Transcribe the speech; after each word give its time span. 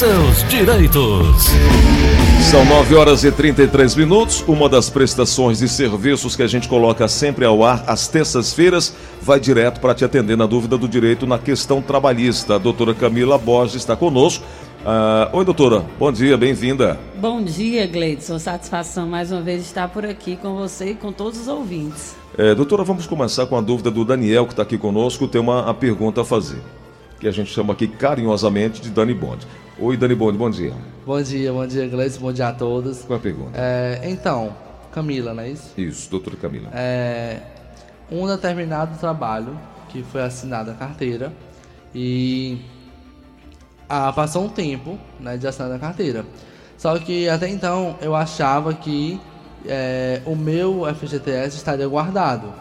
seus 0.00 0.48
direitos. 0.48 1.44
São 2.50 2.64
9 2.64 2.94
horas 2.94 3.22
e 3.22 3.30
33 3.30 3.94
minutos. 3.96 4.42
Uma 4.48 4.66
das 4.66 4.88
prestações 4.88 5.58
de 5.58 5.68
serviços 5.68 6.34
que 6.34 6.42
a 6.42 6.46
gente 6.46 6.66
coloca 6.70 7.06
sempre 7.06 7.44
ao 7.44 7.62
ar 7.62 7.84
às 7.86 8.08
terças-feiras 8.08 8.96
vai 9.20 9.38
direto 9.38 9.78
para 9.78 9.94
te 9.94 10.02
atender 10.02 10.38
na 10.38 10.46
dúvida 10.46 10.78
do 10.78 10.88
direito 10.88 11.26
na 11.26 11.38
questão 11.38 11.82
trabalhista. 11.82 12.54
A 12.54 12.58
doutora 12.58 12.94
Camila 12.94 13.36
Borges 13.36 13.74
está 13.74 13.94
conosco. 13.94 14.42
Ah, 14.86 15.28
oi, 15.34 15.44
doutora. 15.44 15.84
Bom 15.98 16.10
dia, 16.10 16.34
bem-vinda. 16.38 16.98
Bom 17.16 17.42
dia, 17.42 17.86
Gleidson. 17.86 18.38
Satisfação 18.38 19.06
mais 19.06 19.30
uma 19.30 19.42
vez 19.42 19.66
estar 19.66 19.88
por 19.88 20.06
aqui 20.06 20.34
com 20.34 20.54
você 20.54 20.92
e 20.92 20.94
com 20.94 21.12
todos 21.12 21.38
os 21.40 21.46
ouvintes. 21.46 22.16
É, 22.38 22.54
doutora, 22.54 22.84
vamos 22.84 23.06
começar 23.06 23.44
com 23.44 23.54
a 23.54 23.60
dúvida 23.60 23.90
do 23.90 24.02
Daniel, 24.02 24.46
que 24.46 24.54
está 24.54 24.62
aqui 24.62 24.78
conosco. 24.78 25.28
Tem 25.28 25.42
uma 25.42 25.68
a 25.68 25.74
pergunta 25.74 26.22
a 26.22 26.24
fazer, 26.24 26.62
que 27.20 27.28
a 27.28 27.30
gente 27.30 27.52
chama 27.52 27.74
aqui 27.74 27.86
carinhosamente 27.86 28.80
de 28.80 28.88
Dani 28.88 29.12
Bond. 29.12 29.46
Oi, 29.82 29.96
Dani 29.96 30.14
Bond, 30.14 30.36
bom 30.36 30.50
dia. 30.50 30.74
Bom 31.06 31.22
dia, 31.22 31.50
bom 31.54 31.66
dia, 31.66 31.88
Gleison, 31.88 32.20
bom 32.20 32.32
dia 32.34 32.48
a 32.48 32.52
todos. 32.52 33.00
Qual 33.00 33.18
a 33.18 33.22
pergunta? 33.22 33.52
É, 33.54 34.02
então, 34.04 34.54
Camila, 34.92 35.32
não 35.32 35.42
é 35.42 35.48
isso? 35.48 35.72
Isso, 35.74 36.10
doutora 36.10 36.36
Camila. 36.36 36.68
É, 36.74 37.40
um 38.12 38.26
determinado 38.26 38.98
trabalho 38.98 39.58
que 39.88 40.02
foi 40.02 40.20
assinada 40.20 40.72
a 40.72 40.74
carteira 40.74 41.32
e 41.94 42.58
ah, 43.88 44.12
passou 44.12 44.44
um 44.44 44.50
tempo 44.50 44.98
né, 45.18 45.38
de 45.38 45.46
assinar 45.46 45.72
a 45.72 45.78
carteira. 45.78 46.26
Só 46.76 46.98
que 46.98 47.26
até 47.30 47.48
então 47.48 47.96
eu 48.02 48.14
achava 48.14 48.74
que 48.74 49.18
é, 49.64 50.20
o 50.26 50.36
meu 50.36 50.82
FGTS 50.94 51.56
estaria 51.56 51.88
guardado. 51.88 52.52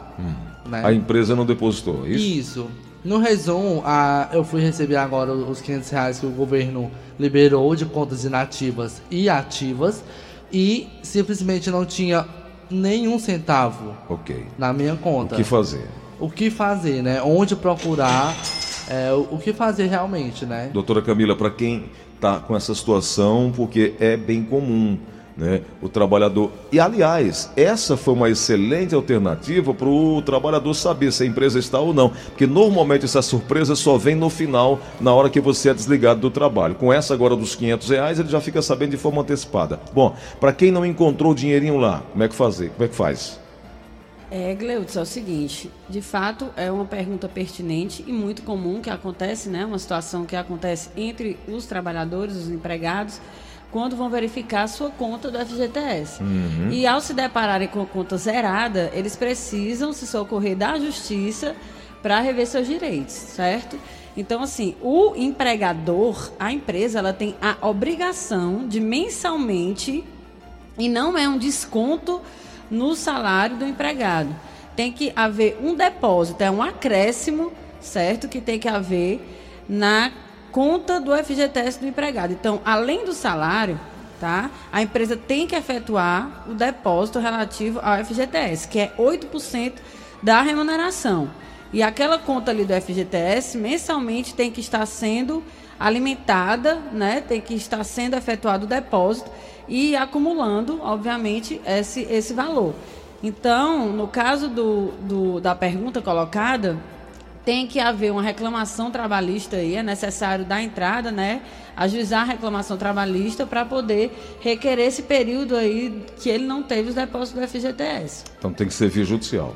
né? 0.66 0.84
A 0.86 0.94
empresa 0.94 1.36
não 1.36 1.45
depositou, 1.45 2.06
é 2.06 2.12
isso? 2.12 2.26
Isso. 2.26 2.70
No 3.03 3.17
resumo, 3.17 3.81
a, 3.85 4.30
eu 4.34 4.44
fui 4.44 4.62
receber 4.62 4.98
agora 4.98 5.31
os 5.31 5.62
500 5.62 5.89
reais 5.89 6.20
que 6.20 6.26
o 6.26 6.31
governo 6.31 6.91
liberou 7.20 7.73
de 7.75 7.85
contas 7.85 8.25
inativas 8.25 9.02
e 9.09 9.30
ativas 9.30 10.03
e 10.52 10.88
simplesmente 11.02 11.69
não 11.69 11.86
tinha 11.86 12.25
nenhum 12.69 13.17
centavo 13.17 13.94
Ok. 14.09 14.45
na 14.58 14.73
minha 14.73 14.94
O 14.94 14.97
conta. 14.97 15.36
que 15.36 15.44
fazer? 15.44 15.88
O 16.19 16.30
que 16.30 16.50
fazer, 16.50 17.02
né? 17.02 17.22
Onde 17.22 17.56
procurar, 17.56 18.36
é, 18.89 19.13
o, 19.13 19.36
o 19.36 19.39
que 19.39 19.53
fazer 19.53 19.88
realmente, 19.88 20.45
né? 20.45 20.69
Doutora 20.73 21.02
Camila, 21.02 21.36
para 21.36 21.50
quem 21.50 21.86
está 22.16 22.38
com 22.39 22.53
essa 22.56 22.75
situação, 22.75 23.53
porque 23.56 23.94
é 24.00 24.17
bem 24.17 24.44
comum, 24.44 25.00
né? 25.40 25.62
O 25.82 25.88
trabalhador. 25.88 26.52
E 26.72 26.80
aliás, 26.80 27.50
essa 27.56 27.95
foi 27.95 28.14
uma 28.14 28.30
excelente 28.30 28.94
alternativa 28.94 29.73
para 29.73 29.88
o 29.88 30.22
trabalhador 30.22 30.73
saber 30.73 31.12
se 31.12 31.23
a 31.23 31.26
empresa 31.26 31.58
está 31.58 31.80
ou 31.80 31.94
não, 31.94 32.09
porque 32.09 32.46
normalmente 32.46 33.06
essa 33.06 33.22
surpresa 33.22 33.76
só 33.76 33.98
vem 33.98 34.16
no 34.16 34.30
final, 34.30 34.80
na 35.00 35.14
hora 35.14 35.30
que 35.30 35.40
você 35.40 35.70
é 35.70 35.73
desligado 35.73 36.20
do 36.20 36.30
trabalho. 36.30 36.76
Com 36.76 36.92
essa 36.92 37.14
agora 37.14 37.36
dos 37.36 37.56
500 37.56 37.90
reais, 37.90 38.20
ele 38.20 38.30
já 38.30 38.42
fica 38.42 38.62
sabendo 38.62 38.92
de 38.92 38.98
forma 38.98 39.22
antecipada. 39.22 39.80
Bom, 39.94 40.16
para 40.40 40.52
quem 40.52 40.72
não 40.72 40.86
encontrou 40.86 41.31
o 41.31 41.36
dinheirinho 41.36 41.78
lá, 41.78 42.03
como 42.12 42.24
é 42.24 42.28
que 42.28 42.36
fazer? 42.36 42.72
Como 42.72 42.84
é 42.84 42.88
que 42.88 42.96
faz? 42.96 43.40
É, 44.31 44.53
Gleudson, 44.53 45.00
é 45.00 45.02
o 45.02 45.06
seguinte, 45.06 45.72
de 45.90 46.02
fato 46.03 46.50
é 46.56 46.72
uma 46.72 46.86
pergunta 46.86 47.28
pertinente 47.28 48.06
e 48.06 48.12
muito 48.12 48.44
comum 48.44 48.80
que 48.80 48.90
acontece, 48.90 49.50
né? 49.50 49.66
Uma 49.66 49.80
situação 49.80 50.24
que 50.24 50.36
acontece 50.36 50.90
entre 50.96 51.36
os 51.48 51.66
trabalhadores, 51.66 52.36
os 52.36 52.48
empregados, 52.48 53.20
quando 53.72 53.95
vão 53.95 54.09
verificar 54.09 54.64
a 54.64 54.67
sua 54.67 54.89
conta 54.89 55.30
do 55.30 55.38
FGTS. 55.38 56.23
E 56.72 56.88
ao 56.88 57.00
se 57.02 57.14
depararem 57.14 57.67
com 57.67 57.81
a 57.81 57.86
conta 57.86 58.17
zerada, 58.17 58.89
eles 58.94 59.16
precisam 59.16 59.94
se 59.94 60.08
socorrer 60.08 60.56
da 60.56 60.80
justiça 60.80 61.56
para 62.02 62.20
rever 62.20 62.47
seus 62.47 62.67
direitos, 62.67 63.14
certo? 63.14 63.78
Então, 64.17 64.42
assim, 64.42 64.75
o 64.81 65.14
empregador, 65.16 66.31
a 66.40 66.52
empresa, 66.52 67.00
ela 67.00 67.14
tem 67.14 67.36
a 67.42 67.56
obrigação 67.67 68.67
de 68.67 68.80
mensalmente 68.80 70.03
e 70.78 70.90
não 70.90 71.17
é 71.17 71.28
um 71.28 71.38
desconto 71.38 72.22
no 72.72 72.95
salário 72.95 73.58
do 73.58 73.66
empregado. 73.66 74.36
Tem 74.75 74.91
que 74.91 75.12
haver 75.16 75.57
um 75.62 75.75
depósito, 75.75 76.41
é 76.44 76.50
um 76.50 76.62
acréscimo, 76.62 77.51
certo? 77.80 78.28
Que 78.28 78.41
tem 78.41 78.57
que 78.57 78.68
haver 78.68 79.22
na 79.68 80.12
conta 80.52 81.00
do 81.00 81.16
FGTS 81.16 81.80
do 81.80 81.88
empregado. 81.88 82.34
Então, 82.34 82.62
além 82.66 83.06
do 83.06 83.14
salário, 83.14 83.80
tá? 84.20 84.50
A 84.72 84.82
empresa 84.82 85.16
tem 85.16 85.48
que 85.48 85.56
efetuar 85.56 86.44
o 86.50 86.54
depósito 86.54 87.20
relativo 87.20 87.80
ao 87.82 88.04
FGTS, 88.04 88.68
que 88.68 88.80
é 88.80 88.92
8% 88.98 89.74
da 90.22 90.42
remuneração. 90.42 91.30
E 91.72 91.82
aquela 91.84 92.18
conta 92.18 92.52
ali 92.52 92.66
do 92.66 92.74
FGTS 92.74 93.58
mensalmente 93.58 94.34
tem 94.34 94.52
que 94.52 94.60
estar 94.60 94.86
sendo 94.86 95.44
alimentada, 95.80 96.76
né? 96.92 97.22
Tem 97.26 97.40
que 97.40 97.54
estar 97.54 97.84
sendo 97.84 98.16
efetuado 98.16 98.66
o 98.66 98.68
depósito 98.68 99.30
e 99.68 99.96
acumulando, 99.96 100.81
obviamente, 100.81 101.62
esse, 101.66 102.02
esse 102.10 102.34
valor. 102.34 102.74
Então, 103.22 103.88
no 103.88 104.08
caso 104.08 104.48
do, 104.50 104.88
do- 105.02 105.40
da 105.40 105.54
pergunta 105.54 106.02
colocada, 106.02 106.78
tem 107.50 107.66
que 107.66 107.80
haver 107.80 108.12
uma 108.12 108.22
reclamação 108.22 108.92
trabalhista 108.92 109.56
aí, 109.56 109.76
é 109.76 109.82
necessário 109.82 110.46
dar 110.46 110.62
entrada, 110.62 111.12
né? 111.12 111.42
Ajuizar 111.76 112.22
a 112.22 112.26
reclamação 112.26 112.78
trabalhista 112.78 113.44
para 113.44 113.66
poder 113.66 114.38
requerer 114.40 114.86
esse 114.86 115.02
período 115.02 115.56
aí 115.56 116.06
que 116.22 116.30
ele 116.30 116.46
não 116.46 116.62
teve 116.62 116.90
os 116.90 116.94
depósitos 116.94 117.42
do 117.42 117.48
FGTS. 117.48 118.26
Então 118.38 118.54
tem 118.54 118.68
que 118.68 118.74
ser 118.76 118.88
via 118.90 119.04
judicial. 119.04 119.56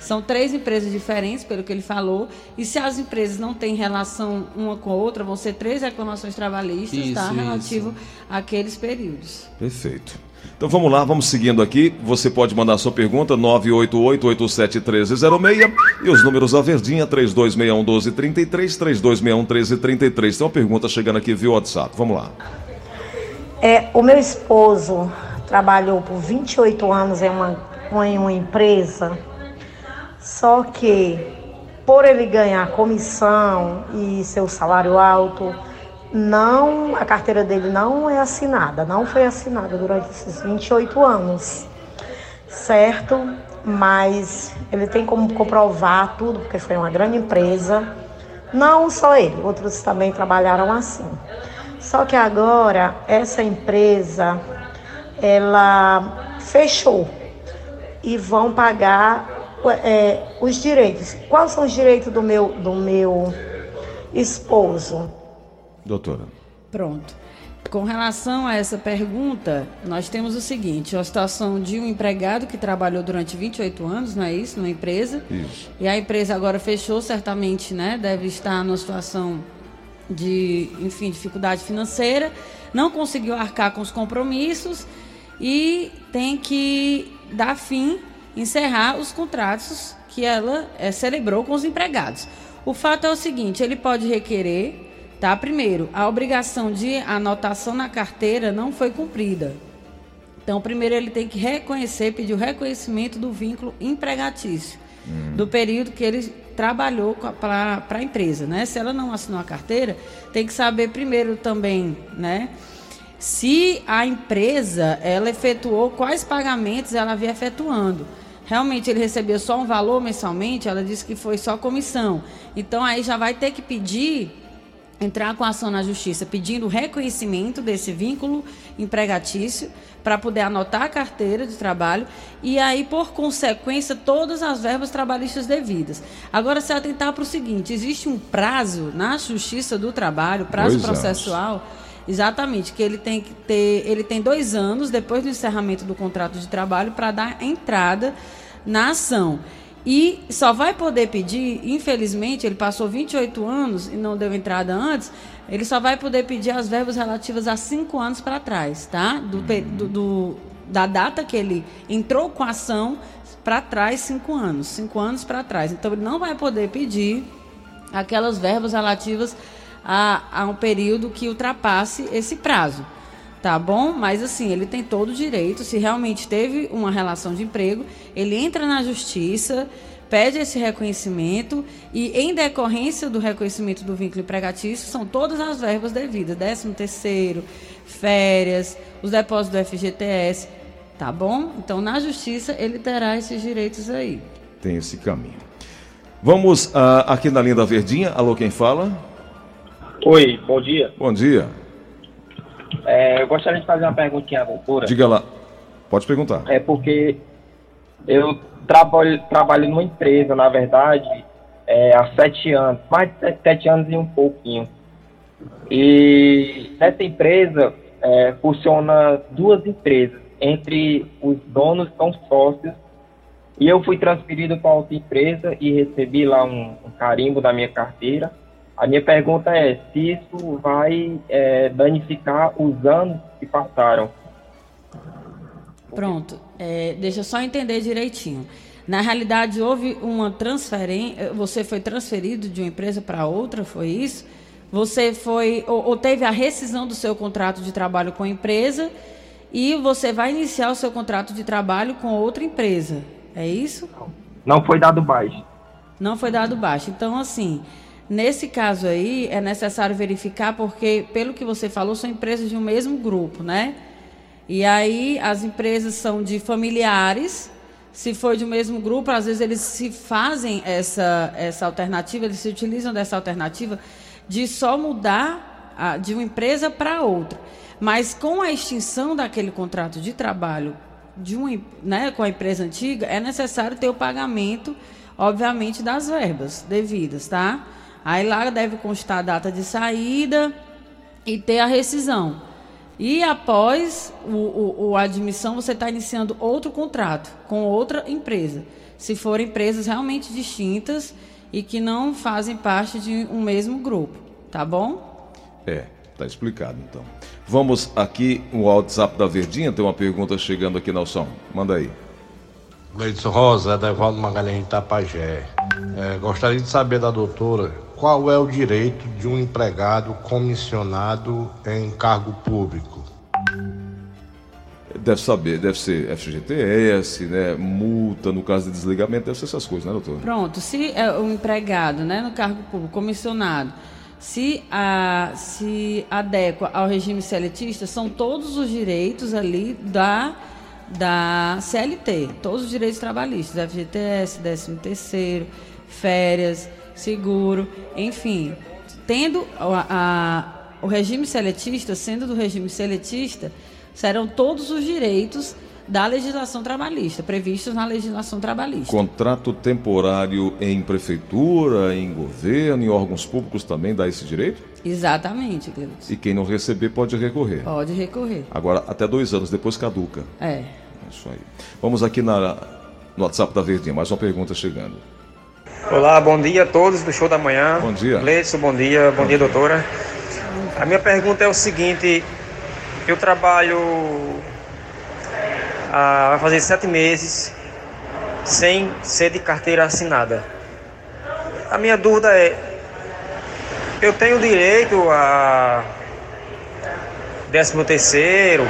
São 0.00 0.22
três 0.22 0.54
empresas 0.54 0.90
diferentes, 0.90 1.44
pelo 1.44 1.62
que 1.62 1.70
ele 1.70 1.82
falou, 1.82 2.30
e 2.56 2.64
se 2.64 2.78
as 2.78 2.98
empresas 2.98 3.38
não 3.38 3.52
têm 3.52 3.74
relação 3.74 4.48
uma 4.56 4.78
com 4.78 4.90
a 4.90 4.94
outra, 4.94 5.22
vão 5.22 5.36
ser 5.36 5.52
três 5.52 5.82
reclamações 5.82 6.34
trabalhistas, 6.34 6.98
Isso, 6.98 7.12
tá? 7.12 7.26
isso. 7.26 7.34
Relativo 7.34 7.94
àqueles 8.30 8.74
períodos. 8.74 9.48
Perfeito. 9.58 10.18
Então 10.56 10.68
vamos 10.68 10.92
lá, 10.92 11.04
vamos 11.04 11.26
seguindo 11.26 11.60
aqui. 11.60 11.92
Você 12.04 12.30
pode 12.30 12.54
mandar 12.54 12.78
sua 12.78 12.92
pergunta 12.92 13.36
988-871306 13.36 15.72
e 16.04 16.08
os 16.08 16.24
números 16.24 16.54
a 16.54 16.62
verdinha 16.62 17.04
3261-1233, 17.06 18.78
3261-1333. 18.78 20.38
Tem 20.38 20.46
uma 20.46 20.50
pergunta 20.50 20.88
chegando 20.88 21.16
aqui 21.16 21.34
via 21.34 21.50
WhatsApp. 21.50 21.90
Vamos 21.96 22.16
lá. 22.16 22.30
É, 23.60 23.88
o 23.92 24.02
meu 24.02 24.18
esposo 24.18 25.10
trabalhou 25.46 26.00
por 26.00 26.18
28 26.18 26.92
anos 26.92 27.22
em 27.22 27.28
uma, 27.28 27.58
em 28.04 28.18
uma 28.18 28.32
empresa, 28.32 29.18
só 30.18 30.62
que 30.62 31.18
por 31.84 32.04
ele 32.04 32.26
ganhar 32.26 32.70
comissão 32.72 33.84
e 33.94 34.22
seu 34.24 34.48
salário 34.48 34.98
alto, 34.98 35.54
não, 36.12 36.94
a 36.94 37.04
carteira 37.04 37.42
dele 37.42 37.70
não 37.70 38.08
é 38.08 38.20
assinada, 38.20 38.84
não 38.84 39.06
foi 39.06 39.24
assinada 39.24 39.78
durante 39.78 40.10
esses 40.10 40.42
28 40.42 41.02
anos, 41.02 41.66
certo? 42.46 43.34
Mas 43.64 44.52
ele 44.70 44.86
tem 44.86 45.06
como 45.06 45.32
comprovar 45.32 46.16
tudo, 46.18 46.40
porque 46.40 46.58
foi 46.58 46.76
uma 46.76 46.90
grande 46.90 47.16
empresa. 47.16 47.96
Não 48.52 48.90
só 48.90 49.16
ele, 49.16 49.40
outros 49.42 49.80
também 49.80 50.12
trabalharam 50.12 50.70
assim. 50.70 51.08
Só 51.80 52.04
que 52.04 52.14
agora 52.14 52.94
essa 53.08 53.42
empresa 53.42 54.38
ela 55.20 56.36
fechou 56.40 57.08
e 58.02 58.18
vão 58.18 58.52
pagar 58.52 59.58
é, 59.82 60.36
os 60.40 60.56
direitos. 60.56 61.16
Quais 61.30 61.52
são 61.52 61.64
os 61.64 61.72
direitos 61.72 62.12
do 62.12 62.20
meu 62.20 62.48
do 62.48 62.74
meu 62.74 63.32
esposo? 64.12 65.21
Doutora. 65.84 66.26
Pronto. 66.70 67.14
Com 67.70 67.84
relação 67.84 68.46
a 68.46 68.54
essa 68.54 68.76
pergunta, 68.76 69.66
nós 69.84 70.08
temos 70.08 70.34
o 70.34 70.40
seguinte: 70.40 70.96
a 70.96 71.04
situação 71.04 71.60
de 71.60 71.78
um 71.78 71.86
empregado 71.86 72.46
que 72.46 72.56
trabalhou 72.56 73.02
durante 73.02 73.36
28 73.36 73.86
anos, 73.86 74.14
não 74.14 74.24
é 74.24 74.32
isso? 74.34 74.58
Numa 74.58 74.68
empresa. 74.68 75.24
Isso. 75.30 75.70
E 75.80 75.86
a 75.86 75.96
empresa 75.96 76.34
agora 76.34 76.58
fechou, 76.58 77.00
certamente, 77.00 77.72
né? 77.72 77.98
Deve 78.00 78.26
estar 78.26 78.64
numa 78.64 78.76
situação 78.76 79.42
de, 80.10 80.68
enfim, 80.80 81.10
dificuldade 81.10 81.62
financeira, 81.62 82.32
não 82.74 82.90
conseguiu 82.90 83.34
arcar 83.34 83.72
com 83.72 83.80
os 83.80 83.90
compromissos 83.90 84.86
e 85.40 85.90
tem 86.12 86.36
que 86.36 87.10
dar 87.32 87.56
fim, 87.56 87.98
encerrar 88.36 88.98
os 88.98 89.12
contratos 89.12 89.94
que 90.08 90.24
ela 90.24 90.70
eh, 90.78 90.92
celebrou 90.92 91.44
com 91.44 91.52
os 91.54 91.64
empregados. 91.64 92.28
O 92.64 92.74
fato 92.74 93.06
é 93.06 93.10
o 93.10 93.16
seguinte, 93.16 93.62
ele 93.62 93.76
pode 93.76 94.06
requerer, 94.06 94.91
tá? 95.22 95.36
Primeiro, 95.36 95.88
a 95.92 96.08
obrigação 96.08 96.72
de 96.72 96.96
anotação 96.96 97.74
na 97.74 97.88
carteira 97.88 98.50
não 98.50 98.72
foi 98.72 98.90
cumprida. 98.90 99.54
Então, 100.42 100.60
primeiro 100.60 100.96
ele 100.96 101.10
tem 101.10 101.28
que 101.28 101.38
reconhecer, 101.38 102.12
pedir 102.12 102.32
o 102.32 102.36
reconhecimento 102.36 103.20
do 103.20 103.30
vínculo 103.30 103.72
empregatício, 103.80 104.80
do 105.36 105.46
período 105.46 105.92
que 105.92 106.02
ele 106.02 106.24
trabalhou 106.56 107.14
para 107.14 107.84
a 107.88 108.02
empresa, 108.02 108.48
né? 108.48 108.66
Se 108.66 108.80
ela 108.80 108.92
não 108.92 109.12
assinou 109.12 109.38
a 109.38 109.44
carteira, 109.44 109.96
tem 110.32 110.44
que 110.44 110.52
saber 110.52 110.88
primeiro 110.88 111.36
também, 111.36 111.96
né? 112.18 112.48
Se 113.16 113.80
a 113.86 114.04
empresa, 114.04 114.98
ela 115.04 115.30
efetuou 115.30 115.92
quais 115.92 116.24
pagamentos 116.24 116.94
ela 116.94 117.12
havia 117.12 117.30
efetuando. 117.30 118.04
Realmente 118.44 118.90
ele 118.90 118.98
recebeu 118.98 119.38
só 119.38 119.60
um 119.60 119.66
valor 119.66 120.00
mensalmente, 120.00 120.68
ela 120.68 120.82
disse 120.82 121.04
que 121.04 121.14
foi 121.14 121.38
só 121.38 121.56
comissão. 121.56 122.24
Então 122.56 122.82
aí 122.82 123.04
já 123.04 123.16
vai 123.16 123.34
ter 123.34 123.52
que 123.52 123.62
pedir 123.62 124.41
entrar 125.00 125.34
com 125.36 125.44
ação 125.44 125.70
na 125.70 125.82
justiça 125.82 126.24
pedindo 126.24 126.68
reconhecimento 126.68 127.60
desse 127.60 127.92
vínculo 127.92 128.44
empregatício 128.78 129.70
para 130.02 130.18
poder 130.18 130.40
anotar 130.40 130.82
a 130.82 130.88
carteira 130.88 131.46
de 131.46 131.54
trabalho 131.54 132.06
e 132.42 132.58
aí, 132.58 132.84
por 132.84 133.12
consequência, 133.12 133.94
todas 133.94 134.42
as 134.42 134.62
verbas 134.62 134.90
trabalhistas 134.90 135.46
devidas. 135.46 136.02
Agora, 136.32 136.60
se 136.60 136.72
atentar 136.72 137.12
para 137.12 137.22
o 137.22 137.26
seguinte: 137.26 137.72
existe 137.72 138.08
um 138.08 138.18
prazo 138.18 138.92
na 138.94 139.16
Justiça 139.16 139.78
do 139.78 139.92
Trabalho, 139.92 140.46
prazo 140.46 140.78
Dois 140.78 140.82
processual. 140.82 141.54
anos. 141.54 141.82
Exatamente, 142.06 142.72
que 142.72 142.82
ele 142.82 142.98
tem 142.98 143.20
que 143.20 143.32
ter, 143.32 143.84
ele 143.86 144.02
tem 144.02 144.20
dois 144.20 144.56
anos 144.56 144.90
depois 144.90 145.22
do 145.22 145.28
encerramento 145.28 145.84
do 145.84 145.94
contrato 145.94 146.36
de 146.36 146.48
trabalho 146.48 146.90
para 146.92 147.12
dar 147.12 147.42
entrada 147.42 148.12
na 148.66 148.90
ação. 148.90 149.38
E 149.84 150.20
só 150.30 150.52
vai 150.52 150.72
poder 150.74 151.08
pedir, 151.08 151.60
infelizmente, 151.64 152.46
ele 152.46 152.54
passou 152.54 152.88
28 152.88 153.44
anos 153.44 153.88
e 153.88 153.96
não 153.96 154.16
deu 154.16 154.32
entrada 154.32 154.72
antes, 154.74 155.10
ele 155.48 155.64
só 155.64 155.80
vai 155.80 155.96
poder 155.96 156.24
pedir 156.24 156.52
as 156.52 156.68
verbas 156.68 156.94
relativas 156.96 157.48
a 157.48 157.56
cinco 157.56 157.98
anos 157.98 158.20
para 158.20 158.38
trás, 158.38 158.86
tá? 158.86 159.14
Do, 159.18 159.40
do- 159.42 159.88
do- 159.88 160.36
da 160.68 160.86
data 160.86 161.24
que 161.24 161.36
ele 161.36 161.64
entrou 161.88 162.30
com 162.30 162.44
a 162.44 162.50
ação 162.50 162.96
para 163.42 163.60
trás, 163.60 164.00
cinco 164.00 164.34
anos. 164.34 164.68
Cinco 164.68 165.00
anos 165.00 165.24
para 165.24 165.42
trás. 165.42 165.72
Então, 165.72 165.92
ele 165.92 166.02
não 166.02 166.18
vai 166.18 166.34
poder 166.36 166.68
pedir 166.68 167.24
aquelas 167.92 168.38
verbas 168.38 168.72
relativas 168.72 169.36
a, 169.84 170.22
a 170.32 170.46
um 170.46 170.54
período 170.54 171.10
que 171.10 171.28
ultrapasse 171.28 172.08
esse 172.12 172.36
prazo. 172.36 172.86
Tá 173.42 173.58
bom? 173.58 173.92
Mas 173.92 174.22
assim, 174.22 174.52
ele 174.52 174.64
tem 174.66 174.84
todo 174.84 175.08
o 175.08 175.14
direito, 175.14 175.64
se 175.64 175.76
realmente 175.76 176.28
teve 176.28 176.68
uma 176.70 176.92
relação 176.92 177.34
de 177.34 177.42
emprego, 177.42 177.84
ele 178.14 178.36
entra 178.36 178.64
na 178.68 178.84
justiça, 178.84 179.68
pede 180.08 180.38
esse 180.38 180.60
reconhecimento 180.60 181.64
e, 181.92 182.10
em 182.10 182.32
decorrência 182.34 183.10
do 183.10 183.18
reconhecimento 183.18 183.82
do 183.82 183.96
vínculo 183.96 184.20
empregatício, 184.20 184.86
são 184.86 185.04
todas 185.04 185.40
as 185.40 185.60
verbas 185.60 185.90
devidas, 185.90 186.36
13 186.36 186.68
terceiro, 186.68 187.42
férias, 187.84 188.78
os 189.02 189.10
depósitos 189.10 189.58
do 189.58 189.66
FGTS, 189.66 190.48
tá 190.96 191.10
bom? 191.10 191.50
Então, 191.58 191.80
na 191.80 191.98
justiça, 191.98 192.54
ele 192.56 192.78
terá 192.78 193.18
esses 193.18 193.42
direitos 193.42 193.90
aí. 193.90 194.20
Tem 194.60 194.76
esse 194.76 194.98
caminho. 194.98 195.42
Vamos 196.22 196.70
ah, 196.76 197.12
aqui 197.12 197.28
na 197.28 197.42
linha 197.42 197.56
da 197.56 197.64
Verdinha. 197.64 198.10
Alô, 198.10 198.36
quem 198.36 198.50
fala? 198.50 198.96
Oi, 200.04 200.38
bom 200.46 200.60
dia. 200.60 200.94
Bom 200.96 201.12
dia. 201.12 201.61
É, 202.86 203.22
eu 203.22 203.26
gostaria 203.26 203.60
de 203.60 203.66
fazer 203.66 203.84
uma 203.84 203.92
perguntinha 203.92 204.42
à 204.42 204.44
doutora. 204.44 204.86
Diga 204.86 205.06
lá. 205.06 205.22
Pode 205.90 206.06
perguntar. 206.06 206.42
É 206.48 206.58
porque 206.58 207.16
eu 208.06 208.38
trabalho, 208.66 209.20
trabalho 209.28 209.68
numa 209.68 209.82
empresa, 209.82 210.34
na 210.34 210.48
verdade, 210.48 211.24
é, 211.66 211.94
há 211.96 212.06
sete 212.14 212.52
anos, 212.52 212.80
mais 212.90 213.10
de 213.20 213.36
sete, 213.42 213.68
anos 213.68 213.88
e 213.90 213.96
um 213.96 214.06
pouquinho. 214.06 214.68
E 215.70 216.76
nessa 216.78 217.02
empresa 217.02 217.74
é, 218.00 218.32
funciona 218.40 219.20
duas 219.30 219.64
empresas. 219.66 220.20
Entre 220.40 221.06
os 221.20 221.38
donos 221.46 221.88
são 221.96 222.12
sócios. 222.28 222.74
E 223.58 223.68
eu 223.68 223.82
fui 223.82 223.96
transferido 223.96 224.56
para 224.58 224.72
outra 224.72 224.94
empresa 224.94 225.56
e 225.60 225.72
recebi 225.72 226.24
lá 226.24 226.42
um, 226.44 226.74
um 226.84 226.90
carimbo 226.98 227.40
da 227.40 227.52
minha 227.52 227.68
carteira. 227.68 228.32
A 228.82 228.86
minha 228.88 229.00
pergunta 229.00 229.56
é 229.56 229.78
se 229.92 230.10
isso 230.10 230.58
vai 230.60 231.16
é, 231.28 231.68
danificar 231.68 232.52
os 232.60 232.84
anos 232.84 233.20
que 233.38 233.46
passaram. 233.46 234.10
Pronto. 235.94 236.40
É, 236.58 236.96
deixa 236.98 237.20
eu 237.20 237.24
só 237.24 237.40
entender 237.40 237.80
direitinho. 237.80 238.44
Na 238.88 239.00
realidade, 239.00 239.62
houve 239.62 239.96
uma 240.02 240.32
transferência. 240.32 241.32
Você 241.32 241.62
foi 241.62 241.78
transferido 241.78 242.48
de 242.48 242.60
uma 242.60 242.66
empresa 242.66 243.00
para 243.00 243.24
outra, 243.24 243.62
foi 243.62 243.86
isso? 243.86 244.26
Você 244.72 245.14
foi. 245.14 245.64
Ou, 245.68 245.84
ou 245.84 245.96
teve 245.96 246.24
a 246.24 246.30
rescisão 246.32 246.84
do 246.84 246.94
seu 246.96 247.14
contrato 247.14 247.62
de 247.62 247.70
trabalho 247.70 248.10
com 248.10 248.24
a 248.24 248.28
empresa 248.28 248.90
e 249.52 249.76
você 249.76 250.12
vai 250.12 250.30
iniciar 250.30 250.72
o 250.72 250.74
seu 250.74 250.90
contrato 250.90 251.32
de 251.32 251.44
trabalho 251.44 251.94
com 251.94 252.08
outra 252.14 252.42
empresa. 252.42 253.00
É 253.36 253.46
isso? 253.46 253.88
Não 254.44 254.64
foi 254.64 254.80
dado 254.80 255.00
baixo. 255.00 255.44
Não 256.00 256.16
foi 256.16 256.32
dado 256.32 256.56
baixo. 256.56 256.90
Então, 256.90 257.16
assim, 257.16 257.62
nesse 258.12 258.48
caso 258.48 258.86
aí, 258.86 259.26
é 259.30 259.40
necessário 259.40 259.94
verificar, 259.96 260.54
porque, 260.56 261.06
pelo 261.12 261.32
que 261.32 261.44
você 261.44 261.68
falou, 261.68 261.94
são 261.94 262.10
empresas 262.10 262.50
de 262.50 262.56
um 262.56 262.60
mesmo 262.60 262.98
grupo, 262.98 263.42
né? 263.42 263.74
E 264.48 264.64
aí, 264.64 265.18
as 265.18 265.42
empresas 265.42 265.94
são 265.94 266.22
de 266.22 266.38
familiares. 266.38 267.50
Se 267.92 268.12
for 268.14 268.36
de 268.36 268.44
um 268.44 268.48
mesmo 268.48 268.80
grupo, 268.80 269.10
às 269.10 269.24
vezes 269.26 269.40
eles 269.40 269.60
se 269.60 269.90
fazem 269.90 270.62
essa, 270.64 271.32
essa 271.36 271.66
alternativa, 271.66 272.24
eles 272.26 272.38
se 272.38 272.48
utilizam 272.48 272.92
dessa 272.92 273.16
alternativa 273.16 273.78
de 274.28 274.46
só 274.46 274.76
mudar 274.78 275.74
a- 275.76 275.96
de 275.96 276.14
uma 276.14 276.22
empresa 276.22 276.70
para 276.70 277.02
outra. 277.02 277.38
Mas 277.80 278.14
com 278.14 278.40
a 278.42 278.50
extinção 278.52 279.16
daquele 279.16 279.50
contrato 279.50 280.00
de 280.00 280.12
trabalho 280.12 280.76
de 281.16 281.36
em- 281.36 281.64
né, 281.82 282.10
com 282.10 282.22
a 282.22 282.28
empresa 282.28 282.64
antiga, 282.64 283.06
é 283.06 283.20
necessário 283.20 283.76
ter 283.76 283.88
o 283.88 283.94
pagamento, 283.94 284.74
obviamente, 285.18 285.82
das 285.82 286.08
verbas 286.08 286.64
devidas, 286.68 287.28
tá? 287.28 287.66
Aí 288.04 288.26
lá 288.26 288.50
deve 288.50 288.76
constar 288.76 289.18
a 289.18 289.22
data 289.22 289.52
de 289.52 289.62
saída 289.62 290.52
e 291.24 291.38
ter 291.38 291.60
a 291.60 291.66
rescisão. 291.66 292.42
E 292.98 293.22
após 293.22 294.12
o, 294.24 294.30
o, 294.30 294.90
o 294.90 294.96
admissão, 294.96 295.54
você 295.54 295.72
está 295.72 295.88
iniciando 295.88 296.36
outro 296.38 296.70
contrato 296.70 297.32
com 297.48 297.64
outra 297.64 298.04
empresa. 298.08 298.64
Se 298.98 299.16
forem 299.16 299.46
empresas 299.46 299.86
realmente 299.86 300.32
distintas 300.32 301.14
e 301.52 301.62
que 301.62 301.80
não 301.80 302.14
fazem 302.14 302.56
parte 302.56 302.98
de 302.98 303.26
um 303.30 303.40
mesmo 303.40 303.78
grupo, 303.78 304.18
tá 304.50 304.64
bom? 304.64 305.32
É, 305.66 305.84
tá 306.16 306.24
explicado 306.24 306.78
então. 306.88 307.02
Vamos 307.46 307.90
aqui 307.96 308.42
no 308.52 308.62
WhatsApp 308.62 309.18
da 309.18 309.26
Verdinha, 309.26 309.72
tem 309.72 309.84
uma 309.84 309.92
pergunta 309.92 310.38
chegando 310.38 310.78
aqui, 310.78 310.92
Nelson. 310.92 311.26
Manda 311.52 311.74
aí. 311.74 311.90
Gleidson 312.94 313.30
Rosa, 313.30 313.74
Edevaldo 313.74 314.18
Magalhães 314.18 314.58
de 314.58 314.62
Itapajé. 314.62 315.46
É, 315.96 316.18
gostaria 316.18 316.60
de 316.60 316.68
saber 316.68 316.98
da 317.00 317.10
doutora 317.10 317.81
qual 318.02 318.28
é 318.32 318.36
o 318.36 318.48
direito 318.48 319.06
de 319.16 319.28
um 319.28 319.38
empregado 319.38 320.12
comissionado 320.24 321.48
em 321.64 321.88
cargo 321.88 322.32
público. 322.42 323.00
Deve 324.98 325.20
saber, 325.20 325.56
deve 325.58 325.78
ser 325.78 326.16
FGTS, 326.16 327.26
né? 327.26 327.54
Multa, 327.54 328.32
no 328.32 328.42
caso 328.42 328.64
de 328.64 328.72
desligamento, 328.72 329.26
deve 329.26 329.38
ser 329.38 329.44
essas 329.44 329.66
coisas, 329.66 329.86
né, 329.86 329.92
doutor? 329.92 330.18
Pronto, 330.18 330.60
se 330.60 330.90
é 330.90 331.12
o 331.12 331.32
empregado, 331.32 332.02
né, 332.02 332.20
no 332.20 332.32
cargo 332.32 332.60
público, 332.72 332.92
comissionado, 332.92 333.72
se, 334.18 334.64
a, 334.68 335.30
se 335.36 336.04
adequa 336.10 336.72
ao 336.74 336.88
regime 336.88 337.22
seletista, 337.22 337.86
são 337.86 338.08
todos 338.08 338.56
os 338.56 338.68
direitos 338.68 339.32
ali 339.32 339.74
da, 339.74 340.34
da 340.88 341.58
CLT, 341.60 342.30
todos 342.42 342.64
os 342.64 342.70
direitos 342.70 342.98
trabalhistas, 342.98 343.70
FGTS, 343.70 344.40
13 344.40 344.76
terceiro, 344.78 345.46
férias, 345.86 346.68
seguro, 346.94 347.66
enfim. 347.96 348.54
Tendo 349.06 349.46
a, 349.58 349.86
a- 349.90 350.58
o 350.82 350.86
regime 350.86 351.26
seletista, 351.26 351.94
sendo 351.94 352.26
do 352.26 352.34
regime 352.34 352.68
seletista, 352.68 353.52
serão 353.94 354.26
todos 354.26 354.70
os 354.70 354.84
direitos 354.84 355.54
da 355.86 356.06
legislação 356.06 356.62
trabalhista, 356.62 357.22
previstos 357.22 357.74
na 357.74 357.84
legislação 357.84 358.38
trabalhista. 358.40 358.90
Contrato 358.90 359.52
temporário 359.52 360.54
em 360.60 360.80
prefeitura, 360.80 361.94
em 361.94 362.12
governo, 362.14 362.84
em 362.84 362.88
órgãos 362.88 363.26
públicos 363.26 363.64
também 363.64 363.94
dá 363.94 364.06
esse 364.08 364.24
direito? 364.24 364.62
Exatamente, 364.84 365.70
Gleudson. 365.70 366.12
E 366.12 366.16
quem 366.16 366.34
não 366.34 366.44
receber 366.44 366.88
pode 366.90 367.16
recorrer. 367.16 367.62
Pode 367.64 367.92
recorrer. 367.92 368.44
Agora, 368.50 368.84
até 368.86 369.06
dois 369.06 369.34
anos 369.34 369.50
depois 369.50 369.76
caduca. 369.76 370.24
É. 370.40 370.46
É 370.50 370.64
isso 371.10 371.28
aí. 371.28 371.38
Vamos 371.80 372.02
aqui 372.02 372.22
na, 372.22 372.56
no 373.16 373.24
WhatsApp 373.24 373.52
da 373.52 373.60
Verdinha, 373.62 373.94
mais 373.94 374.10
uma 374.10 374.16
pergunta 374.16 374.54
chegando. 374.54 374.96
Olá, 375.90 376.20
bom 376.20 376.40
dia 376.40 376.62
a 376.62 376.66
todos 376.66 377.02
do 377.02 377.12
show 377.12 377.28
da 377.28 377.36
manhã. 377.36 377.78
Bom 377.80 377.92
dia. 377.92 378.18
Gleison, 378.18 378.58
bom 378.58 378.74
dia, 378.74 379.12
bom 379.14 379.26
dia, 379.26 379.36
doutora. 379.36 379.84
A 380.80 380.86
minha 380.86 380.98
pergunta 380.98 381.44
é 381.44 381.48
o 381.48 381.52
seguinte: 381.52 382.24
eu 383.06 383.16
trabalho 383.16 384.40
há 385.92 386.30
vai 386.30 386.38
fazer 386.38 386.60
sete 386.60 386.86
meses 386.86 387.52
sem 388.44 388.90
ser 389.02 389.30
de 389.30 389.38
carteira 389.38 389.84
assinada. 389.84 390.42
A 391.70 391.76
minha 391.76 391.96
dúvida 391.96 392.28
é: 392.34 392.54
eu 394.00 394.12
tenho 394.12 394.38
direito 394.38 395.10
a 395.10 395.84
décimo 397.50 397.84
terceiro, 397.84 398.66